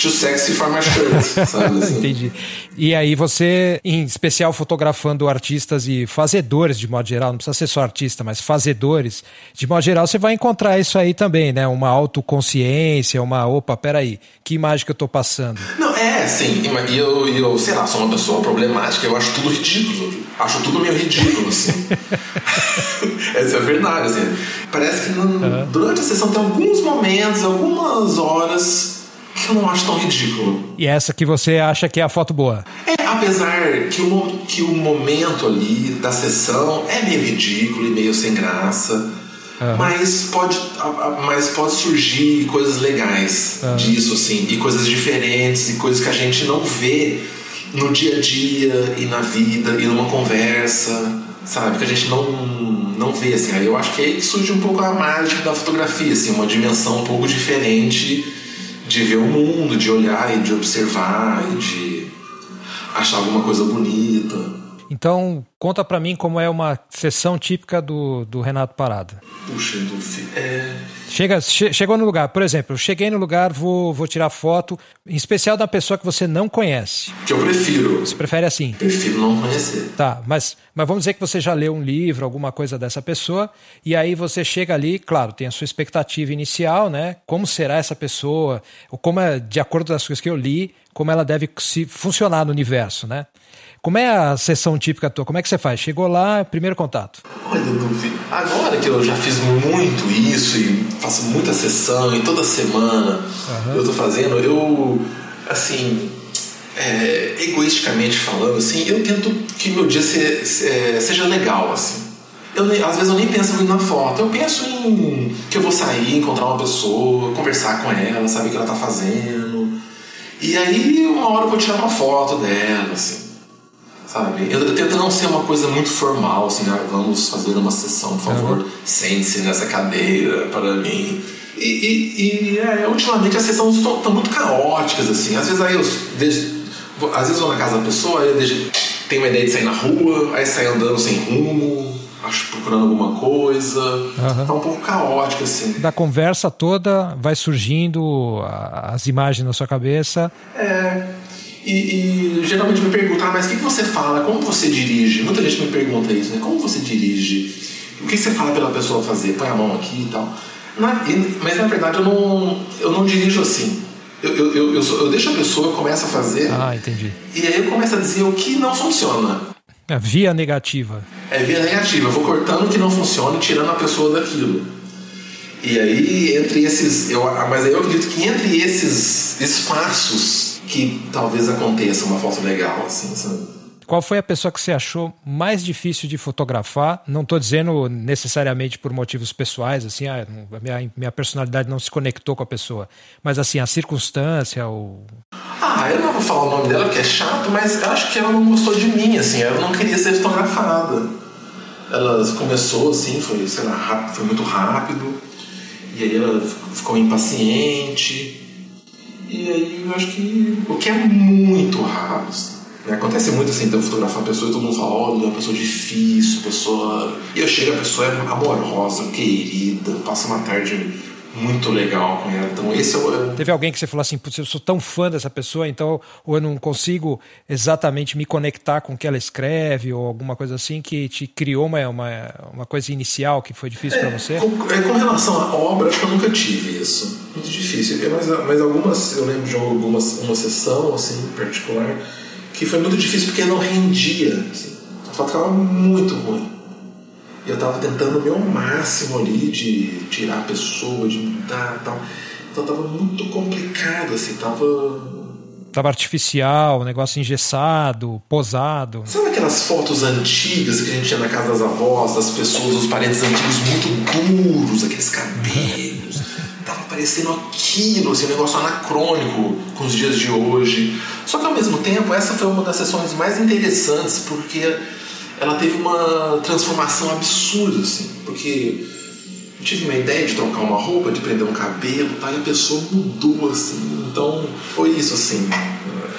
too 0.00 0.10
sexy 0.10 0.52
for 0.52 0.70
my 0.70 0.80
shirt, 0.82 1.22
sabe? 1.48 1.78
Assim. 1.82 1.98
Entendi. 1.98 2.32
E 2.76 2.94
aí 2.94 3.14
você, 3.14 3.80
em 3.82 4.02
especial 4.04 4.52
fotografando 4.52 5.28
artistas 5.28 5.88
e 5.88 6.06
fazedores 6.06 6.78
de 6.78 6.88
modo 6.88 7.08
geral, 7.08 7.30
não 7.30 7.38
precisa 7.38 7.54
ser 7.54 7.66
só 7.66 7.82
artista, 7.82 8.22
mas 8.22 8.40
fazedores, 8.40 9.24
de 9.54 9.66
modo 9.66 9.82
geral 9.82 10.06
você 10.06 10.18
vai 10.18 10.34
encontrar 10.34 10.78
isso 10.78 10.98
aí 10.98 11.12
também, 11.14 11.52
né? 11.52 11.66
Uma 11.66 11.88
autoconsciência, 11.88 13.22
uma, 13.22 13.46
opa, 13.46 13.76
peraí, 13.76 14.20
que 14.44 14.54
imagem 14.54 14.84
que 14.84 14.92
eu 14.92 14.96
tô 14.96 15.08
passando? 15.08 15.58
Não, 15.78 15.96
é, 15.96 16.26
sim, 16.26 16.62
e 16.88 16.96
eu, 16.98 17.28
eu, 17.28 17.58
sei 17.58 17.74
lá, 17.74 17.86
sou 17.86 18.02
uma 18.02 18.10
pessoa 18.10 18.40
problemática, 18.42 19.06
eu 19.06 19.16
acho 19.16 19.32
tudo 19.34 19.48
ridículo. 19.48 20.19
Acho 20.40 20.60
tudo 20.62 20.80
meio 20.80 20.96
ridículo, 20.96 21.48
assim. 21.48 21.86
Essa 23.36 23.56
é 23.56 23.58
a 23.58 23.62
verdade, 23.62 24.06
assim. 24.06 24.36
Parece 24.72 25.10
que 25.10 25.18
no, 25.18 25.24
uhum. 25.24 25.66
durante 25.70 26.00
a 26.00 26.02
sessão 26.02 26.28
tem 26.28 26.42
alguns 26.42 26.80
momentos, 26.80 27.44
algumas 27.44 28.16
horas 28.16 29.00
que 29.34 29.50
eu 29.50 29.54
não 29.56 29.68
acho 29.68 29.84
tão 29.84 29.98
ridículo. 29.98 30.74
E 30.78 30.86
essa 30.86 31.12
que 31.12 31.26
você 31.26 31.58
acha 31.58 31.88
que 31.88 32.00
é 32.00 32.02
a 32.02 32.08
foto 32.08 32.32
boa? 32.32 32.64
É, 32.86 33.04
apesar 33.06 33.88
que 33.90 34.00
o, 34.00 34.38
que 34.48 34.62
o 34.62 34.68
momento 34.68 35.46
ali 35.46 35.98
da 36.00 36.10
sessão 36.10 36.84
é 36.88 37.02
meio 37.02 37.22
ridículo 37.22 37.86
e 37.86 37.90
meio 37.90 38.14
sem 38.14 38.34
graça. 38.34 38.94
Uhum. 39.60 39.76
Mas, 39.76 40.28
pode, 40.32 40.58
mas 41.26 41.50
pode 41.50 41.74
surgir 41.74 42.46
coisas 42.46 42.80
legais 42.80 43.60
uhum. 43.62 43.76
disso, 43.76 44.14
assim, 44.14 44.46
e 44.48 44.56
coisas 44.56 44.86
diferentes, 44.86 45.68
e 45.68 45.74
coisas 45.74 46.02
que 46.02 46.08
a 46.08 46.14
gente 46.14 46.46
não 46.46 46.60
vê 46.60 47.20
no 47.74 47.92
dia 47.92 48.16
a 48.16 48.20
dia 48.20 48.94
e 48.98 49.06
na 49.06 49.20
vida 49.20 49.80
e 49.80 49.86
numa 49.86 50.08
conversa, 50.08 51.22
sabe? 51.44 51.78
Que 51.78 51.84
a 51.84 51.86
gente 51.86 52.08
não, 52.08 52.32
não 52.98 53.12
vê, 53.12 53.34
assim. 53.34 53.52
Aí 53.52 53.66
eu 53.66 53.76
acho 53.76 53.94
que 53.94 54.02
aí 54.02 54.20
surge 54.22 54.52
um 54.52 54.60
pouco 54.60 54.82
a 54.82 54.92
mágica 54.92 55.42
da 55.42 55.54
fotografia, 55.54 56.12
assim, 56.12 56.30
uma 56.30 56.46
dimensão 56.46 57.02
um 57.02 57.04
pouco 57.04 57.26
diferente 57.26 58.32
de 58.88 59.04
ver 59.04 59.16
o 59.16 59.24
mundo, 59.24 59.76
de 59.76 59.90
olhar 59.90 60.36
e 60.36 60.40
de 60.40 60.52
observar 60.52 61.44
e 61.52 61.56
de 61.56 62.06
achar 62.94 63.18
alguma 63.18 63.42
coisa 63.42 63.64
bonita. 63.64 64.19
Então, 64.90 65.46
conta 65.56 65.84
para 65.84 66.00
mim 66.00 66.16
como 66.16 66.40
é 66.40 66.50
uma 66.50 66.76
sessão 66.90 67.38
típica 67.38 67.80
do, 67.80 68.24
do 68.24 68.40
Renato 68.40 68.74
Parada. 68.74 69.22
Puxa, 69.46 69.78
do, 69.78 69.96
é... 70.36 70.76
Chega, 71.08 71.40
che, 71.40 71.72
chegou 71.72 71.96
no 71.96 72.04
lugar, 72.04 72.28
por 72.30 72.42
exemplo, 72.42 72.74
eu 72.74 72.78
cheguei 72.78 73.08
no 73.08 73.16
lugar, 73.16 73.52
vou, 73.52 73.94
vou 73.94 74.08
tirar 74.08 74.30
foto, 74.30 74.76
em 75.06 75.14
especial 75.14 75.56
da 75.56 75.68
pessoa 75.68 75.96
que 75.96 76.04
você 76.04 76.26
não 76.26 76.48
conhece. 76.48 77.12
Que 77.24 77.32
eu 77.32 77.38
prefiro. 77.38 78.00
Você 78.00 78.16
prefere 78.16 78.46
assim? 78.46 78.72
Prefiro 78.72 79.20
não 79.20 79.40
conhecer. 79.40 79.92
Tá, 79.96 80.22
mas, 80.26 80.56
mas 80.74 80.88
vamos 80.88 81.02
dizer 81.02 81.14
que 81.14 81.20
você 81.20 81.40
já 81.40 81.54
leu 81.54 81.72
um 81.72 81.82
livro, 81.82 82.24
alguma 82.24 82.50
coisa 82.50 82.76
dessa 82.76 83.00
pessoa, 83.00 83.48
e 83.84 83.94
aí 83.94 84.16
você 84.16 84.44
chega 84.44 84.74
ali, 84.74 84.98
claro, 84.98 85.32
tem 85.32 85.46
a 85.46 85.52
sua 85.52 85.64
expectativa 85.64 86.32
inicial, 86.32 86.90
né? 86.90 87.16
Como 87.26 87.46
será 87.46 87.76
essa 87.76 87.94
pessoa, 87.94 88.60
ou 88.90 88.98
como 88.98 89.20
é, 89.20 89.38
de 89.38 89.60
acordo 89.60 89.88
com 89.88 89.94
as 89.94 90.04
coisas 90.04 90.20
que 90.20 90.30
eu 90.30 90.36
li, 90.36 90.74
como 90.92 91.12
ela 91.12 91.24
deve 91.24 91.48
se 91.58 91.86
funcionar 91.86 92.44
no 92.44 92.50
universo, 92.50 93.06
né? 93.06 93.26
Como 93.82 93.96
é 93.96 94.10
a 94.10 94.36
sessão 94.36 94.78
típica 94.78 95.08
tua? 95.08 95.24
Como 95.24 95.38
é 95.38 95.42
que 95.42 95.48
você 95.48 95.56
faz? 95.56 95.80
Chegou 95.80 96.06
lá, 96.06 96.44
primeiro 96.44 96.76
contato. 96.76 97.22
Olha, 97.50 97.62
agora 98.30 98.76
que 98.76 98.86
eu 98.86 99.02
já 99.02 99.16
fiz 99.16 99.38
muito 99.38 100.10
isso 100.10 100.58
e 100.58 100.86
faço 101.00 101.22
muita 101.24 101.54
sessão 101.54 102.14
e 102.14 102.20
toda 102.20 102.44
semana 102.44 103.20
uhum. 103.66 103.76
eu 103.76 103.84
tô 103.84 103.92
fazendo, 103.94 104.38
eu, 104.38 105.00
assim, 105.48 106.10
é, 106.76 107.36
egoisticamente 107.40 108.18
falando, 108.18 108.58
assim, 108.58 108.86
eu 108.86 109.02
tento 109.02 109.30
que 109.56 109.70
meu 109.70 109.86
dia 109.86 110.02
se, 110.02 110.44
se, 110.44 110.68
é, 110.68 111.00
seja 111.00 111.24
legal, 111.24 111.72
assim. 111.72 112.02
Eu, 112.54 112.64
às 112.86 112.96
vezes 112.96 113.08
eu 113.08 113.16
nem 113.16 113.28
penso 113.28 113.54
muito 113.54 113.72
na 113.72 113.78
foto, 113.78 114.20
eu 114.20 114.28
penso 114.28 114.62
em 114.68 115.34
que 115.50 115.56
eu 115.56 115.62
vou 115.62 115.72
sair, 115.72 116.18
encontrar 116.18 116.44
uma 116.44 116.58
pessoa, 116.58 117.34
conversar 117.34 117.82
com 117.82 117.90
ela, 117.90 118.28
saber 118.28 118.48
o 118.48 118.50
que 118.50 118.56
ela 118.58 118.66
tá 118.66 118.74
fazendo. 118.74 119.80
E 120.38 120.54
aí 120.58 121.06
uma 121.06 121.30
hora 121.30 121.46
eu 121.46 121.48
vou 121.48 121.58
tirar 121.58 121.76
uma 121.76 121.88
foto 121.88 122.36
dela, 122.36 122.92
assim 122.92 123.29
sabe? 124.10 124.48
Eu, 124.50 124.60
eu, 124.60 124.74
tento 124.74 124.96
não 124.96 125.10
ser 125.10 125.26
uma 125.26 125.44
coisa 125.44 125.68
muito 125.68 125.88
formal, 125.88 126.46
assim, 126.46 126.68
ah, 126.68 126.84
vamos 126.90 127.28
fazer 127.28 127.52
uma 127.52 127.70
sessão, 127.70 128.16
por 128.16 128.24
favor, 128.24 128.58
uhum. 128.58 128.70
sente-se 128.84 129.40
nessa 129.40 129.66
cadeira 129.66 130.46
para 130.46 130.74
mim. 130.74 131.22
E, 131.56 131.64
e, 131.64 132.54
e 132.54 132.58
é, 132.58 132.88
ultimamente 132.88 133.36
as 133.36 133.42
sessões 133.42 133.76
estão 133.76 134.12
muito 134.12 134.30
caóticas, 134.30 135.08
assim. 135.08 135.36
Às 135.36 135.46
vezes 135.46 135.60
aí 135.60 135.74
eu 135.74 135.86
deixo, 136.18 136.64
às 137.14 137.28
vezes 137.28 137.40
vou 137.40 137.50
na 137.50 137.56
casa 137.56 137.78
da 137.78 137.84
pessoa, 137.84 138.22
aí 138.22 138.28
eu 138.28 138.36
deixo, 138.36 138.70
tenho 139.08 139.22
uma 139.22 139.28
ideia 139.28 139.44
de 139.44 139.52
sair 139.52 139.64
na 139.64 139.72
rua, 139.72 140.34
aí 140.34 140.44
saio 140.46 140.74
andando 140.74 140.98
sem 140.98 141.18
rumo, 141.18 141.94
acho 142.24 142.48
procurando 142.48 142.82
alguma 142.82 143.20
coisa. 143.20 143.80
Uhum. 143.80 144.46
Tá 144.46 144.52
um 144.54 144.60
pouco 144.60 144.80
caótico, 144.80 145.44
assim. 145.44 145.74
Da 145.78 145.92
conversa 145.92 146.50
toda 146.50 147.14
vai 147.20 147.36
surgindo 147.36 148.42
as 148.82 149.06
imagens 149.06 149.46
na 149.46 149.52
sua 149.52 149.68
cabeça. 149.68 150.32
É. 150.56 151.19
E, 151.64 151.72
e, 151.72 152.42
geralmente 152.44 152.80
me 152.80 152.90
perguntam, 152.90 153.28
ah, 153.28 153.32
mas 153.32 153.46
o 153.46 153.50
que 153.50 153.56
você 153.56 153.84
fala? 153.84 154.24
Como 154.24 154.40
você 154.40 154.68
dirige? 154.68 155.22
Muita 155.22 155.42
gente 155.42 155.60
me 155.60 155.68
pergunta 155.68 156.12
isso, 156.12 156.30
né? 156.30 156.40
Como 156.40 156.58
você 156.58 156.78
dirige? 156.78 157.54
O 158.00 158.06
que 158.06 158.16
você 158.16 158.30
fala 158.30 158.52
pela 158.52 158.70
pessoa 158.70 159.02
fazer? 159.02 159.34
Põe 159.34 159.48
a 159.48 159.54
mão 159.54 159.74
aqui 159.74 160.06
e 160.08 160.08
tal. 160.10 160.34
Na, 160.78 161.04
mas 161.42 161.58
na 161.58 161.66
verdade 161.66 161.98
eu 161.98 162.04
não, 162.04 162.64
eu 162.80 162.90
não 162.90 163.04
dirijo 163.04 163.42
assim. 163.42 163.82
Eu, 164.22 164.34
eu, 164.34 164.54
eu, 164.54 164.74
eu, 164.74 164.82
eu 164.82 165.10
deixo 165.10 165.30
a 165.30 165.34
pessoa, 165.34 165.76
começa 165.76 166.06
a 166.06 166.08
fazer. 166.08 166.50
Ah, 166.50 166.74
entendi. 166.74 167.12
E 167.34 167.46
aí 167.46 167.58
eu 167.58 167.70
começo 167.70 167.94
a 167.94 167.98
dizer 167.98 168.22
o 168.22 168.32
que 168.32 168.56
não 168.56 168.74
funciona. 168.74 169.40
É 169.86 169.98
via 169.98 170.32
negativa. 170.32 171.04
É 171.30 171.42
via 171.42 171.60
negativa. 171.60 172.08
Eu 172.08 172.12
vou 172.12 172.24
cortando 172.24 172.64
o 172.64 172.68
que 172.68 172.78
não 172.78 172.90
funciona 172.90 173.36
e 173.36 173.40
tirando 173.40 173.70
a 173.70 173.74
pessoa 173.74 174.18
daquilo. 174.18 174.64
E 175.62 175.78
aí, 175.78 176.36
entre 176.38 176.64
esses. 176.64 177.10
Eu, 177.10 177.22
mas 177.50 177.64
aí 177.64 177.72
eu 177.72 177.80
acredito 177.80 178.08
que 178.08 178.24
entre 178.24 178.62
esses 178.62 179.38
espaços 179.40 180.49
que 180.70 181.02
talvez 181.12 181.48
aconteça 181.48 182.06
uma 182.06 182.18
foto 182.18 182.40
legal, 182.42 182.84
assim, 182.86 183.14
sabe? 183.14 183.60
Qual 183.86 184.00
foi 184.00 184.18
a 184.18 184.22
pessoa 184.22 184.52
que 184.52 184.60
você 184.60 184.70
achou 184.70 185.12
mais 185.26 185.64
difícil 185.64 186.08
de 186.08 186.16
fotografar? 186.16 187.02
Não 187.08 187.22
estou 187.22 187.40
dizendo 187.40 187.88
necessariamente 187.88 188.78
por 188.78 188.92
motivos 188.92 189.32
pessoais, 189.32 189.84
assim, 189.84 190.06
ah, 190.06 190.24
a 190.24 190.60
minha, 190.60 190.92
minha 190.96 191.10
personalidade 191.10 191.68
não 191.68 191.80
se 191.80 191.90
conectou 191.90 192.36
com 192.36 192.42
a 192.44 192.46
pessoa, 192.46 192.88
mas 193.20 193.36
assim, 193.36 193.58
a 193.58 193.66
circunstância, 193.66 194.64
ou. 194.64 195.04
Ah, 195.32 195.90
eu 195.90 195.98
não 195.98 196.12
vou 196.12 196.22
falar 196.22 196.44
o 196.44 196.50
nome 196.50 196.68
dela, 196.68 196.84
porque 196.84 197.00
é 197.00 197.04
chato, 197.04 197.50
mas 197.50 197.82
eu 197.82 197.90
acho 197.90 198.12
que 198.12 198.20
ela 198.20 198.30
não 198.30 198.44
gostou 198.48 198.76
de 198.76 198.86
mim, 198.86 199.18
assim, 199.18 199.42
ela 199.42 199.60
não 199.60 199.72
queria 199.72 199.98
ser 199.98 200.14
fotografada. 200.14 201.08
Ela 201.90 202.24
começou 202.34 202.90
assim, 202.90 203.20
foi, 203.20 203.44
sei 203.48 203.64
lá, 203.64 203.74
rápido, 203.74 204.14
foi 204.14 204.24
muito 204.24 204.44
rápido, 204.44 205.20
e 205.96 206.04
aí 206.04 206.16
ela 206.16 206.40
ficou 206.40 206.96
impaciente 206.96 208.49
e 209.30 209.48
aí 209.48 209.84
eu 209.86 209.94
acho 209.94 210.08
que. 210.08 210.58
O 210.68 210.76
que 210.76 210.88
é 210.88 210.92
muito 210.92 211.80
raro, 211.82 212.26
assim. 212.28 212.60
Né? 212.86 212.94
Acontece 212.94 213.30
muito 213.32 213.50
assim, 213.50 213.66
então 213.66 213.78
eu 213.78 213.84
fotografar 213.84 214.18
uma 214.18 214.26
pessoa 214.26 214.50
e 214.50 214.52
todo 214.52 214.62
mundo 214.62 214.76
fala, 214.76 214.90
olha, 214.90 215.22
é 215.22 215.26
uma 215.26 215.34
pessoa 215.34 215.56
difícil, 215.56 216.42
pessoa. 216.42 217.18
E 217.34 217.40
eu 217.40 217.48
chego, 217.48 217.74
a 217.74 217.78
pessoa 217.78 218.06
é 218.06 218.10
amorosa, 218.10 219.04
querida, 219.10 219.92
passa 220.04 220.28
uma 220.28 220.40
tarde 220.40 221.00
muito 221.34 221.70
legal 221.70 222.18
com 222.22 222.30
ela. 222.30 222.48
Então 222.52 222.72
esse 222.74 222.94
é 222.96 222.98
o. 222.98 223.34
Teve 223.34 223.50
alguém 223.50 223.70
que 223.70 223.78
você 223.78 223.86
falou 223.86 224.00
assim, 224.00 224.18
putz, 224.18 224.38
eu 224.38 224.44
sou 224.44 224.60
tão 224.60 224.80
fã 224.80 225.10
dessa 225.10 225.30
pessoa, 225.30 225.68
então 225.68 226.00
ou 226.24 226.36
eu 226.36 226.40
não 226.40 226.56
consigo 226.56 227.20
exatamente 227.48 228.16
me 228.16 228.24
conectar 228.24 228.80
com 228.80 228.94
o 228.94 228.98
que 228.98 229.06
ela 229.06 229.16
escreve, 229.16 229.92
ou 229.92 230.06
alguma 230.06 230.34
coisa 230.34 230.56
assim 230.56 230.82
que 230.82 231.08
te 231.08 231.26
criou 231.26 231.66
uma, 231.66 231.88
uma, 231.88 232.34
uma 232.52 232.66
coisa 232.66 232.92
inicial 232.92 233.42
que 233.42 233.52
foi 233.52 233.70
difícil 233.70 233.98
é, 233.98 234.02
para 234.02 234.18
você? 234.18 234.38
Com, 234.38 234.72
é, 234.72 234.82
com 234.82 234.92
relação 234.94 235.40
à 235.40 235.54
obra, 235.54 235.88
acho 235.88 236.00
que 236.00 236.06
eu 236.06 236.10
nunca 236.10 236.30
tive 236.30 236.80
isso. 236.80 237.29
Muito 237.40 237.50
difícil. 237.50 238.04
É, 238.04 238.08
mas, 238.10 238.28
mas 238.46 238.60
algumas, 238.60 239.16
eu 239.16 239.24
lembro 239.24 239.48
de 239.48 239.54
algumas, 239.54 240.20
uma 240.20 240.34
sessão 240.34 240.94
assim, 240.94 241.28
particular, 241.34 241.96
que 242.52 242.66
foi 242.66 242.80
muito 242.80 242.98
difícil 242.98 243.28
porque 243.28 243.44
não 243.44 243.58
rendia. 243.58 244.44
Assim. 244.50 244.76
A 245.08 245.12
foto 245.12 245.28
ficava 245.28 245.50
muito 245.50 246.14
ruim. 246.16 246.50
E 247.46 247.50
eu 247.50 247.58
tava 247.58 247.78
tentando 247.78 248.18
o 248.18 248.22
meu 248.22 248.38
máximo 248.38 249.18
ali 249.18 249.50
de 249.50 250.04
tirar 250.10 250.40
a 250.40 250.42
pessoa, 250.42 251.08
de 251.08 251.18
mudar 251.18 251.78
e 251.80 251.84
tal. 251.84 251.98
Então 252.52 252.66
tava 252.66 252.82
muito 252.82 253.24
complicado, 253.30 254.14
assim, 254.14 254.34
tava. 254.34 255.18
Tava 255.72 255.88
artificial, 255.88 256.84
negócio 256.84 257.20
engessado, 257.20 258.20
posado. 258.28 259.04
Sabe 259.06 259.28
aquelas 259.28 259.62
fotos 259.62 260.02
antigas 260.02 260.80
que 260.80 260.90
a 260.90 260.94
gente 260.94 261.06
tinha 261.06 261.20
na 261.20 261.28
casa 261.28 261.52
das 261.52 261.62
avós, 261.62 262.16
das 262.16 262.30
pessoas, 262.30 262.74
dos 262.74 262.86
parentes 262.88 263.22
antigos 263.22 263.56
muito 263.60 264.66
duros, 264.66 264.84
aqueles 264.84 265.08
cabelos? 265.10 265.89
Parecendo 267.00 267.32
aquilo, 267.32 268.12
assim, 268.12 268.26
um 268.26 268.28
negócio 268.28 268.58
anacrônico 268.58 269.56
com 269.74 269.84
os 269.86 269.92
dias 269.92 270.18
de 270.18 270.30
hoje. 270.30 271.00
Só 271.24 271.38
que 271.38 271.46
ao 271.46 271.54
mesmo 271.54 271.78
tempo, 271.78 272.12
essa 272.12 272.34
foi 272.34 272.46
uma 272.46 272.62
das 272.62 272.76
sessões 272.76 273.14
mais 273.14 273.40
interessantes, 273.40 274.26
porque 274.28 274.76
ela 275.40 275.54
teve 275.54 275.80
uma 275.80 276.40
transformação 276.44 277.10
absurda, 277.12 277.80
assim, 277.80 278.10
porque 278.26 278.86
eu 279.58 279.64
tive 279.64 279.86
uma 279.86 279.94
ideia 279.94 280.26
de 280.26 280.34
trocar 280.34 280.60
uma 280.60 280.76
roupa, 280.76 281.10
de 281.10 281.20
prender 281.20 281.46
um 281.46 281.54
cabelo, 281.54 282.16
tá, 282.20 282.30
e 282.32 282.36
a 282.36 282.40
pessoa 282.40 282.82
mudou, 282.92 283.50
assim. 283.50 284.06
Então, 284.10 284.46
foi 284.74 284.90
isso, 284.90 285.14
assim. 285.14 285.48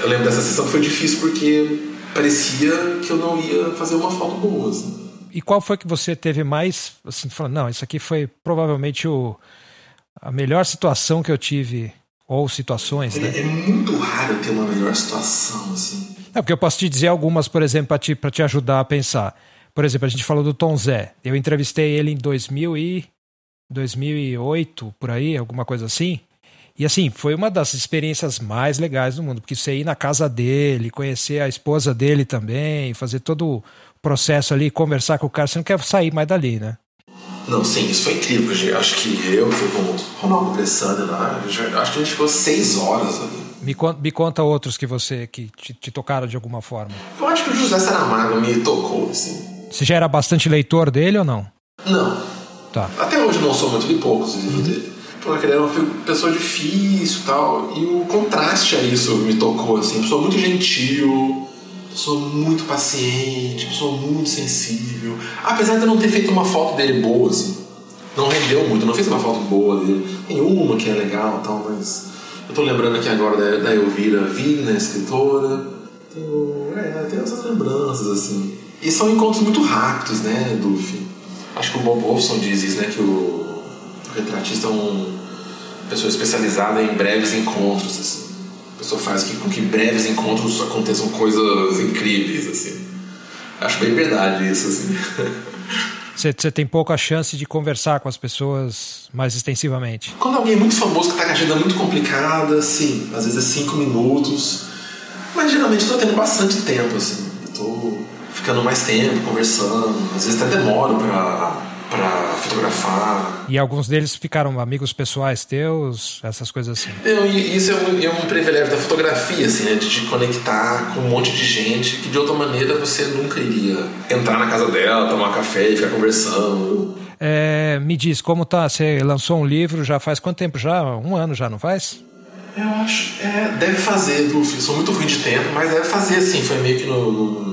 Eu 0.02 0.10
lembro 0.10 0.26
dessa 0.26 0.42
sessão 0.42 0.66
que 0.66 0.72
foi 0.72 0.82
difícil 0.82 1.20
porque 1.20 1.92
parecia 2.12 3.00
que 3.06 3.12
eu 3.12 3.18
não 3.18 3.40
ia 3.40 3.70
fazer 3.76 3.94
uma 3.94 4.10
foto 4.10 4.36
boa, 4.38 4.72
assim. 4.72 5.00
E 5.32 5.42
qual 5.42 5.62
foi 5.62 5.78
que 5.78 5.88
você 5.88 6.16
teve 6.16 6.44
mais, 6.44 6.94
assim, 7.06 7.30
falando, 7.30 7.54
não, 7.54 7.70
isso 7.70 7.84
aqui 7.84 8.00
foi 8.00 8.28
provavelmente 8.44 9.08
o, 9.08 9.36
a 10.20 10.32
melhor 10.32 10.66
situação 10.66 11.22
que 11.22 11.32
eu 11.32 11.38
tive, 11.38 11.94
ou 12.28 12.48
situações, 12.48 13.16
né? 13.16 13.30
É, 13.36 13.42
é 13.42 13.44
muito 13.44 13.98
raro 13.98 14.40
ter 14.40 14.52
uma 14.52 14.66
melhor 14.66 14.96
situação, 14.96 15.74
assim. 15.74 16.16
É, 16.34 16.42
porque 16.42 16.54
eu 16.54 16.58
posso 16.58 16.80
te 16.80 16.88
dizer 16.88 17.08
algumas, 17.08 17.48
por 17.48 17.62
exemplo, 17.62 17.90
para 17.90 18.00
te, 18.00 18.16
te 18.16 18.44
ajudar 18.44 18.80
a 18.80 18.86
pensar. 18.86 19.36
Por 19.74 19.86
exemplo, 19.86 20.06
a 20.06 20.10
gente 20.10 20.24
falou 20.24 20.44
do 20.44 20.54
Tom 20.54 20.76
Zé. 20.78 21.14
Eu 21.24 21.36
entrevistei 21.36 21.92
ele 21.92 22.12
em 22.12 22.16
2000 22.16 22.78
e 22.78 23.06
2008, 23.70 24.94
por 25.00 25.12
aí, 25.12 25.38
alguma 25.38 25.66
coisa 25.66 25.86
assim. 25.86 26.20
E 26.78 26.86
assim, 26.86 27.10
foi 27.10 27.36
uma 27.36 27.52
das 27.52 27.74
experiências 27.74 28.40
mais 28.40 28.80
legais 28.80 29.16
do 29.16 29.24
mundo, 29.24 29.42
porque 29.42 29.56
você 29.56 29.78
ir 29.78 29.84
na 29.84 29.96
casa 29.96 30.28
dele, 30.28 30.90
conhecer 30.90 31.42
a 31.42 31.48
esposa 31.48 31.94
dele 31.94 32.26
também, 32.26 32.94
fazer 32.94 33.20
todo 33.20 33.48
o 33.58 33.64
processo 34.02 34.54
ali, 34.54 34.72
conversar 34.72 35.20
com 35.20 35.28
o 35.28 35.30
cara, 35.30 35.48
você 35.48 35.60
não 35.60 35.64
quer 35.64 35.80
sair 35.82 36.14
mais 36.14 36.28
dali, 36.28 36.60
né? 36.60 36.78
Não, 37.52 37.66
sim, 37.66 37.90
isso 37.90 38.04
foi 38.04 38.14
incrível. 38.14 38.56
gente. 38.56 38.74
Acho 38.74 38.96
que 38.96 39.36
eu 39.36 39.52
fui 39.52 39.68
com 39.68 39.82
o 39.82 39.96
Ronaldo 40.22 40.52
Bressani 40.52 41.06
lá, 41.06 41.42
acho 41.46 41.92
que 41.92 42.00
a 42.00 42.02
gente 42.02 42.12
ficou 42.12 42.26
seis 42.26 42.78
horas 42.78 43.18
ali. 43.18 43.42
Me, 43.62 43.74
conta, 43.74 44.00
me 44.02 44.10
conta 44.10 44.42
outros 44.42 44.78
que 44.78 44.88
você 44.88 45.28
que 45.28 45.52
te, 45.58 45.74
te, 45.74 45.92
tocaram 45.92 46.26
de 46.26 46.38
alguma 46.38 46.62
forma. 46.62 46.96
Eu 47.20 47.28
acho 47.28 47.44
que 47.44 47.50
o 47.50 47.56
José 47.56 47.78
Saramago 47.78 48.40
me 48.40 48.62
tocou, 48.62 49.10
assim. 49.12 49.68
Você 49.70 49.84
já 49.84 49.96
era 49.96 50.08
bastante 50.08 50.48
leitor 50.48 50.90
dele 50.90 51.18
ou 51.18 51.26
não? 51.26 51.46
Não. 51.86 52.24
Tá. 52.72 52.90
Até 52.98 53.22
hoje 53.22 53.40
não 53.40 53.54
sou 53.54 53.70
muito 53.70 53.86
de 53.86 53.96
poucos 53.96 54.36
livros 54.36 54.64
dele. 54.64 54.94
Porque 55.22 55.46
ele 55.46 55.54
era 55.54 55.62
uma 55.62 56.04
pessoa 56.06 56.32
difícil 56.32 57.20
e 57.20 57.26
tal. 57.26 57.74
E 57.76 57.84
o 57.84 58.06
contraste 58.06 58.78
a 58.78 58.82
isso 58.82 59.18
me 59.18 59.36
tocou, 59.36 59.76
assim. 59.76 60.02
Pessoa 60.02 60.22
muito 60.22 60.40
gentil, 60.40 61.50
pessoa 61.92 62.20
muito 62.20 62.64
paciente, 62.64 63.68
pessoa 63.68 63.98
muito 63.98 64.30
sensível. 64.30 65.18
Apesar 65.44 65.76
de 65.76 65.82
eu 65.82 65.88
não 65.88 65.98
ter 65.98 66.10
feito 66.10 66.32
uma 66.32 66.46
foto 66.46 66.76
dele 66.76 67.02
boa, 67.02 67.30
assim. 67.30 67.58
Não 68.16 68.28
rendeu 68.28 68.68
muito, 68.68 68.86
não 68.86 68.94
fez 68.94 69.08
uma 69.08 69.20
foto 69.20 69.40
boa 69.42 69.80
dele. 69.80 70.06
Tem 70.28 70.42
uma 70.42 70.76
que 70.76 70.90
é 70.90 70.94
legal 70.94 71.40
e 71.42 71.48
tal, 71.48 71.66
mas. 71.70 72.12
Eu 72.50 72.56
tô 72.56 72.64
lembrando 72.64 72.98
aqui 72.98 73.08
agora 73.08 73.38
da, 73.38 73.64
da 73.64 73.76
Elvira 73.76 74.24
Vina, 74.24 74.72
escritora. 74.72 75.66
Tem, 76.14 76.24
é, 76.76 77.08
tem 77.10 77.20
essas 77.20 77.46
lembranças, 77.46 78.08
assim. 78.08 78.58
E 78.82 78.92
são 78.92 79.10
encontros 79.10 79.44
muito 79.44 79.62
rápidos, 79.62 80.22
né, 80.22 80.60
Duffy? 80.62 81.02
Acho 81.56 81.74
que 81.74 81.80
o 81.80 81.82
Bob 81.82 82.02
Wolfson 82.02 82.40
diz 82.40 82.64
isso, 82.64 82.82
né? 82.82 82.90
Que 82.94 83.02
o 83.02 83.62
retratista 84.16 84.68
é 84.68 84.70
uma 84.70 85.06
pessoa 85.90 86.10
especializada 86.10 86.82
em 86.82 86.96
breves 86.96 87.34
encontros, 87.34 88.00
assim. 88.00 88.31
Pessoa 88.82 89.00
faz 89.00 89.26
que, 89.26 89.36
com 89.36 89.48
que 89.48 89.62
breves 89.62 90.08
encontros 90.08 90.60
aconteçam 90.60 91.08
coisas 91.10 91.80
incríveis, 91.80 92.48
assim. 92.48 92.84
Acho 93.62 93.78
bem 93.78 93.94
verdade 93.94 94.52
isso, 94.52 94.70
assim. 94.70 94.98
Você, 96.16 96.34
você 96.36 96.52
tem 96.52 96.66
pouca 96.66 96.98
chance 96.98 97.38
de 97.38 97.46
conversar 97.46 98.00
com 98.00 98.10
as 98.10 98.18
pessoas 98.18 99.08
mais 99.14 99.36
extensivamente. 99.36 100.16
Quando 100.18 100.38
alguém 100.38 100.54
é 100.54 100.56
muito 100.56 100.74
famoso 100.74 101.10
que 101.10 101.14
está 101.14 101.26
com 101.26 101.30
a 101.30 101.34
agenda 101.34 101.56
muito 101.58 101.76
complicada, 101.76 102.60
sim, 102.64 103.12
às 103.16 103.26
vezes 103.26 103.38
é 103.38 103.42
cinco 103.42 103.76
minutos. 103.78 104.64
Mas 105.36 105.52
geralmente 105.52 105.82
estou 105.82 106.00
tendo 106.00 106.16
bastante 106.16 106.64
tempo, 106.64 106.96
assim. 106.96 107.30
Estou 107.44 108.04
ficando 108.34 108.64
mais 108.64 108.82
tempo 108.82 109.20
conversando. 109.22 109.96
Às 110.16 110.26
vezes 110.26 110.42
até 110.42 110.58
demoro 110.58 110.96
para 110.96 111.71
para 111.92 112.08
fotografar. 112.38 113.46
E 113.50 113.58
alguns 113.58 113.88
deles 113.88 114.16
ficaram 114.16 114.60
amigos 114.60 114.94
pessoais 114.94 115.44
teus, 115.44 116.22
essas 116.24 116.50
coisas 116.50 116.80
assim? 116.80 116.90
Não, 117.04 117.26
isso 117.26 117.72
é 117.72 117.76
um, 117.76 118.02
é 118.02 118.10
um 118.10 118.28
privilégio 118.28 118.72
da 118.72 118.78
fotografia, 118.78 119.46
assim, 119.46 119.66
né? 119.66 119.76
De 119.76 119.90
te 119.90 120.06
conectar 120.06 120.94
com 120.96 121.02
um 121.02 121.10
monte 121.10 121.32
de 121.32 121.44
gente 121.44 121.98
que 121.98 122.10
de 122.10 122.18
outra 122.18 122.34
maneira 122.34 122.76
você 122.78 123.04
nunca 123.08 123.42
iria 123.42 123.86
entrar 124.10 124.40
na 124.40 124.48
casa 124.48 124.72
dela, 124.72 125.10
tomar 125.10 125.34
café 125.36 125.70
e 125.70 125.76
ficar 125.76 125.90
conversando. 125.90 126.98
É, 127.20 127.78
me 127.84 127.98
diz, 127.98 128.22
como 128.22 128.46
tá? 128.46 128.68
Você 128.68 129.00
lançou 129.04 129.42
um 129.42 129.46
livro 129.46 129.84
já 129.84 130.00
faz 130.00 130.18
quanto 130.18 130.38
tempo 130.38 130.58
já? 130.58 130.82
Um 130.84 131.16
ano 131.16 131.36
já, 131.36 131.50
não 131.50 131.60
faz? 131.60 132.00
Eu 132.56 132.68
acho. 132.84 133.22
É, 133.22 133.56
deve 133.60 133.76
fazer, 133.76 134.30
do, 134.30 134.44
sou 134.44 134.76
muito 134.76 134.92
ruim 134.92 135.06
de 135.06 135.20
tempo, 135.20 135.46
mas 135.54 135.70
deve 135.70 135.86
fazer, 135.86 136.16
assim. 136.16 136.42
Foi 136.42 136.58
meio 136.58 136.80
que 136.80 136.86
no, 136.86 137.12
no, 137.12 137.51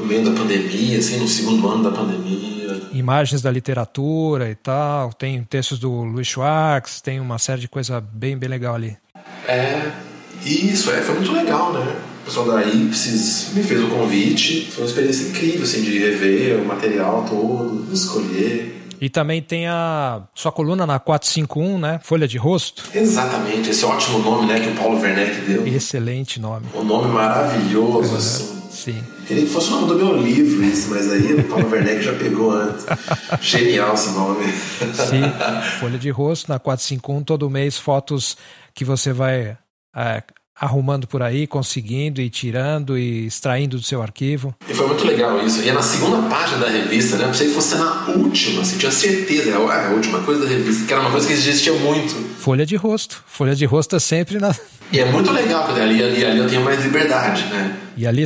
no 0.00 0.06
meio 0.06 0.24
da 0.24 0.32
pandemia, 0.32 0.98
assim, 0.98 1.18
no 1.18 1.28
segundo 1.28 1.68
ano 1.68 1.84
da 1.84 1.90
pandemia 1.90 2.50
imagens 2.92 3.42
da 3.42 3.50
literatura 3.50 4.50
e 4.50 4.54
tal. 4.54 5.12
Tem 5.12 5.42
textos 5.44 5.78
do 5.78 5.90
Louis 5.90 6.26
Schwartz, 6.26 7.00
tem 7.00 7.20
uma 7.20 7.38
série 7.38 7.60
de 7.60 7.68
coisa 7.68 8.00
bem, 8.00 8.36
bem 8.36 8.48
legal 8.48 8.74
ali. 8.74 8.96
É, 9.46 9.90
isso, 10.44 10.90
é, 10.90 11.00
foi 11.00 11.14
muito 11.16 11.32
legal, 11.32 11.72
né? 11.72 11.96
O 12.22 12.24
pessoal 12.24 12.46
da 12.46 12.64
Ipsis 12.64 13.52
me 13.54 13.62
fez 13.62 13.82
o 13.82 13.88
convite. 13.88 14.70
Foi 14.70 14.84
uma 14.84 14.88
experiência 14.88 15.28
incrível, 15.28 15.62
assim, 15.62 15.82
de 15.82 15.98
rever 15.98 16.60
o 16.60 16.66
material 16.66 17.24
todo, 17.28 17.92
escolher. 17.92 18.76
E 19.00 19.08
também 19.08 19.40
tem 19.40 19.66
a 19.66 20.22
sua 20.34 20.52
coluna 20.52 20.86
na 20.86 20.98
451, 20.98 21.78
né? 21.78 22.00
Folha 22.02 22.28
de 22.28 22.36
Rosto. 22.36 22.84
Exatamente, 22.94 23.70
esse 23.70 23.82
ótimo 23.82 24.18
nome, 24.18 24.46
né, 24.46 24.60
que 24.60 24.68
o 24.68 24.74
Paulo 24.74 25.00
Werneck 25.00 25.40
deu. 25.40 25.66
Excelente 25.66 26.38
nome. 26.38 26.66
Um 26.74 26.84
nome 26.84 27.08
maravilhoso, 27.08 28.14
assim. 28.14 28.59
Sim. 28.84 29.04
Queria 29.26 29.44
que 29.44 29.50
fosse 29.50 29.68
o 29.68 29.72
nome 29.72 29.88
do 29.88 29.94
meu 29.96 30.16
livro, 30.16 30.64
isso, 30.64 30.88
mas 30.88 31.10
aí 31.12 31.34
o 31.34 31.44
Paulo 31.44 31.68
Werneck 31.70 32.02
já 32.02 32.14
pegou 32.14 32.50
antes. 32.50 32.86
Genial 33.42 33.92
esse 33.92 34.10
nome. 34.12 34.50
Sim, 34.52 35.22
Folha 35.78 35.98
de 35.98 36.08
Rosto, 36.08 36.48
na 36.48 36.58
451, 36.58 37.22
todo 37.22 37.50
mês, 37.50 37.76
fotos 37.76 38.38
que 38.74 38.82
você 38.82 39.12
vai 39.12 39.58
é, 39.94 40.22
arrumando 40.60 41.06
por 41.06 41.22
aí, 41.22 41.46
conseguindo 41.46 42.20
e 42.20 42.28
tirando 42.28 42.98
e 42.98 43.26
extraindo 43.26 43.78
do 43.78 43.82
seu 43.82 44.02
arquivo. 44.02 44.54
E 44.68 44.74
foi 44.74 44.86
muito 44.86 45.06
legal 45.06 45.42
isso. 45.44 45.62
E 45.62 45.70
é 45.70 45.72
na 45.72 45.82
segunda 45.82 46.28
página 46.28 46.58
da 46.58 46.68
revista, 46.68 47.16
né? 47.16 47.24
Eu 47.24 47.28
pensei 47.28 47.48
que 47.48 47.54
fosse 47.54 47.76
na 47.76 48.08
última, 48.08 48.60
assim, 48.60 48.76
tinha 48.76 48.92
certeza. 48.92 49.50
É 49.50 49.54
a 49.54 49.90
última 49.90 50.20
coisa 50.20 50.44
da 50.44 50.50
revista, 50.50 50.86
que 50.86 50.92
era 50.92 51.00
uma 51.00 51.10
coisa 51.10 51.26
que 51.26 51.32
existia 51.32 51.72
muito. 51.72 52.14
Folha 52.38 52.66
de 52.66 52.76
rosto. 52.76 53.24
Folha 53.26 53.54
de 53.54 53.64
rosto 53.64 53.96
é 53.96 53.98
sempre 53.98 54.38
na. 54.38 54.54
E 54.92 54.98
é 54.98 55.04
muito 55.04 55.30
legal, 55.32 55.64
porque 55.64 55.80
ali, 55.80 56.02
ali, 56.02 56.24
ali 56.24 56.38
eu 56.38 56.48
tenho 56.48 56.64
mais 56.64 56.82
liberdade, 56.84 57.44
né? 57.44 57.76
E 57.96 58.06
ali 58.06 58.24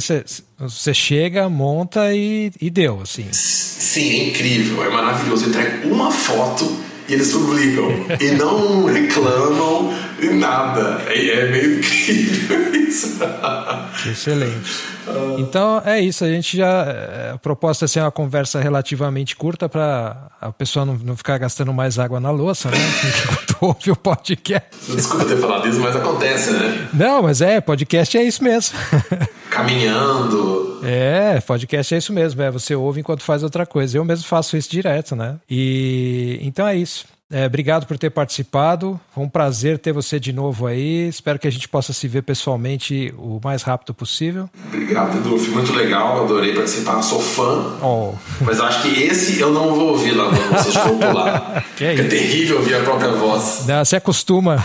você 0.58 0.94
chega, 0.94 1.48
monta 1.48 2.12
e, 2.14 2.50
e 2.60 2.70
deu, 2.70 3.00
assim. 3.02 3.26
Sim, 3.32 4.20
é 4.20 4.28
incrível, 4.28 4.82
é 4.82 4.88
maravilhoso. 4.88 5.44
Eu 5.44 5.48
entrego 5.50 5.88
uma 5.88 6.10
foto 6.10 6.80
e 7.08 7.12
eles 7.12 7.32
publicam. 7.32 7.90
e 8.20 8.30
não 8.32 8.86
reclamam 8.86 9.92
e 10.24 10.34
nada. 10.34 11.02
É, 11.08 11.28
é 11.28 11.50
meio 11.50 11.78
incrível 11.78 12.74
isso. 12.88 13.18
Excelente. 14.08 14.94
Então 15.38 15.82
é 15.84 16.00
isso, 16.00 16.24
a 16.24 16.28
gente 16.28 16.56
já. 16.56 16.84
É, 16.84 17.32
a 17.34 17.38
proposta 17.38 17.84
é 17.84 17.88
ser 17.88 18.00
uma 18.00 18.10
conversa 18.10 18.60
relativamente 18.60 19.36
curta 19.36 19.68
para 19.68 20.28
a 20.40 20.52
pessoa 20.52 20.84
não, 20.84 20.94
não 20.94 21.16
ficar 21.16 21.36
gastando 21.38 21.72
mais 21.72 21.98
água 21.98 22.18
na 22.18 22.30
louça, 22.30 22.70
né? 22.70 22.76
Enquanto 23.22 23.56
ouve 23.60 23.90
o 23.90 23.96
podcast. 23.96 24.68
Desculpa 24.88 25.26
ter 25.26 25.36
falado 25.36 25.68
isso, 25.68 25.80
mas 25.80 25.96
acontece, 25.96 26.52
né? 26.52 26.88
Não, 26.94 27.22
mas 27.22 27.40
é, 27.40 27.60
podcast 27.60 28.16
é 28.16 28.22
isso 28.22 28.42
mesmo. 28.42 28.78
Caminhando. 29.50 30.80
É, 30.82 31.40
podcast 31.40 31.94
é 31.94 31.98
isso 31.98 32.12
mesmo, 32.12 32.42
é, 32.42 32.50
você 32.50 32.74
ouve 32.74 33.00
enquanto 33.00 33.22
faz 33.22 33.42
outra 33.42 33.64
coisa. 33.64 33.96
Eu 33.96 34.04
mesmo 34.04 34.24
faço 34.26 34.56
isso 34.56 34.70
direto, 34.70 35.14
né? 35.14 35.36
E 35.48 36.38
então 36.42 36.66
é 36.66 36.76
isso. 36.76 37.06
É, 37.32 37.46
obrigado 37.46 37.86
por 37.86 37.96
ter 37.96 38.10
participado. 38.10 39.00
Foi 39.12 39.24
um 39.24 39.28
prazer 39.28 39.78
ter 39.78 39.92
você 39.92 40.20
de 40.20 40.32
novo 40.32 40.66
aí. 40.66 41.08
Espero 41.08 41.38
que 41.38 41.48
a 41.48 41.50
gente 41.50 41.68
possa 41.68 41.92
se 41.92 42.06
ver 42.06 42.22
pessoalmente 42.22 43.12
o 43.16 43.40
mais 43.42 43.62
rápido 43.62 43.94
possível. 43.94 44.48
Obrigado, 44.66 45.16
Edu. 45.16 45.38
Foi 45.38 45.54
muito 45.54 45.72
legal. 45.72 46.24
Adorei 46.24 46.54
participar. 46.54 47.00
Sou 47.02 47.20
fã. 47.20 47.78
Oh. 47.82 48.12
Mas 48.42 48.60
acho 48.60 48.82
que 48.82 49.02
esse 49.02 49.40
eu 49.40 49.52
não 49.52 49.74
vou 49.74 49.92
ouvir 49.92 50.12
lá 50.12 50.30
no 50.30 50.36
Vocês 50.36 50.74
vão 50.74 50.98
pular. 50.98 51.64
Que 51.76 51.84
é, 51.84 51.94
é 51.94 52.04
terrível 52.04 52.58
ouvir 52.58 52.74
a 52.74 52.80
própria 52.80 53.10
voz. 53.12 53.64
Não, 53.66 53.84
você 53.84 53.96
acostuma. 53.96 54.64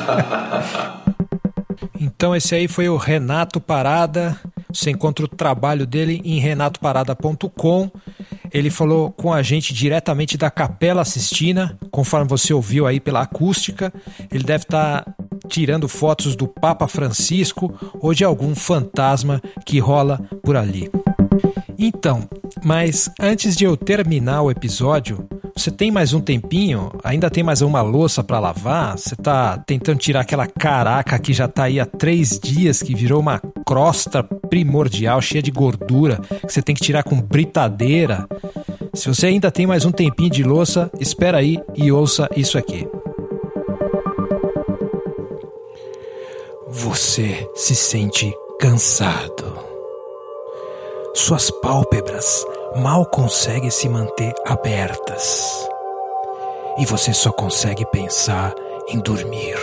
então, 2.00 2.34
esse 2.34 2.54
aí 2.54 2.66
foi 2.66 2.88
o 2.88 2.96
Renato 2.96 3.60
Parada. 3.60 4.40
Você 4.72 4.90
encontra 4.90 5.24
o 5.24 5.28
trabalho 5.28 5.86
dele 5.86 6.20
em 6.24 6.40
renatoparada.com. 6.40 7.90
Ele 8.52 8.70
falou 8.70 9.10
com 9.10 9.32
a 9.32 9.42
gente 9.42 9.72
diretamente 9.72 10.36
da 10.36 10.50
Capela 10.50 11.04
Sistina, 11.04 11.78
conforme 11.90 12.26
você 12.28 12.52
ouviu 12.52 12.86
aí 12.86 12.98
pela 12.98 13.22
acústica. 13.22 13.92
Ele 14.30 14.44
deve 14.44 14.64
estar 14.64 15.04
tá 15.04 15.14
tirando 15.48 15.88
fotos 15.88 16.34
do 16.36 16.46
Papa 16.46 16.86
Francisco 16.88 17.72
ou 18.00 18.12
de 18.12 18.24
algum 18.24 18.54
fantasma 18.54 19.40
que 19.64 19.78
rola 19.78 20.18
por 20.42 20.56
ali. 20.56 20.90
Então, 21.78 22.28
mas 22.62 23.10
antes 23.20 23.56
de 23.56 23.64
eu 23.64 23.76
terminar 23.76 24.42
o 24.42 24.50
episódio, 24.50 25.26
você 25.54 25.70
tem 25.70 25.90
mais 25.90 26.12
um 26.12 26.20
tempinho? 26.20 26.90
Ainda 27.02 27.30
tem 27.30 27.42
mais 27.42 27.60
uma 27.62 27.82
louça 27.82 28.22
para 28.22 28.38
lavar? 28.38 28.98
Você 28.98 29.16
tá 29.16 29.58
tentando 29.58 29.98
tirar 29.98 30.20
aquela 30.20 30.46
caraca 30.46 31.18
que 31.18 31.32
já 31.32 31.48
tá 31.48 31.64
aí 31.64 31.80
há 31.80 31.86
três 31.86 32.38
dias, 32.38 32.82
que 32.82 32.94
virou 32.94 33.20
uma 33.20 33.40
crosta 33.66 34.22
primordial, 34.22 35.20
cheia 35.20 35.42
de 35.42 35.50
gordura, 35.50 36.18
que 36.46 36.52
você 36.52 36.62
tem 36.62 36.74
que 36.74 36.82
tirar 36.82 37.02
com 37.02 37.20
britadeira? 37.20 38.26
Se 38.94 39.08
você 39.08 39.26
ainda 39.26 39.50
tem 39.50 39.66
mais 39.66 39.84
um 39.84 39.92
tempinho 39.92 40.30
de 40.30 40.42
louça, 40.42 40.90
espera 40.98 41.38
aí 41.38 41.58
e 41.74 41.92
ouça 41.92 42.28
isso 42.36 42.58
aqui. 42.58 42.86
Você 46.68 47.48
se 47.54 47.74
sente 47.74 48.32
cansado 48.58 49.58
suas 51.14 51.50
pálpebras 51.50 52.44
mal 52.76 53.04
conseguem 53.06 53.70
se 53.70 53.88
manter 53.88 54.34
abertas. 54.46 55.68
E 56.78 56.86
você 56.86 57.12
só 57.12 57.32
consegue 57.32 57.84
pensar 57.86 58.54
em 58.88 58.98
dormir. 58.98 59.56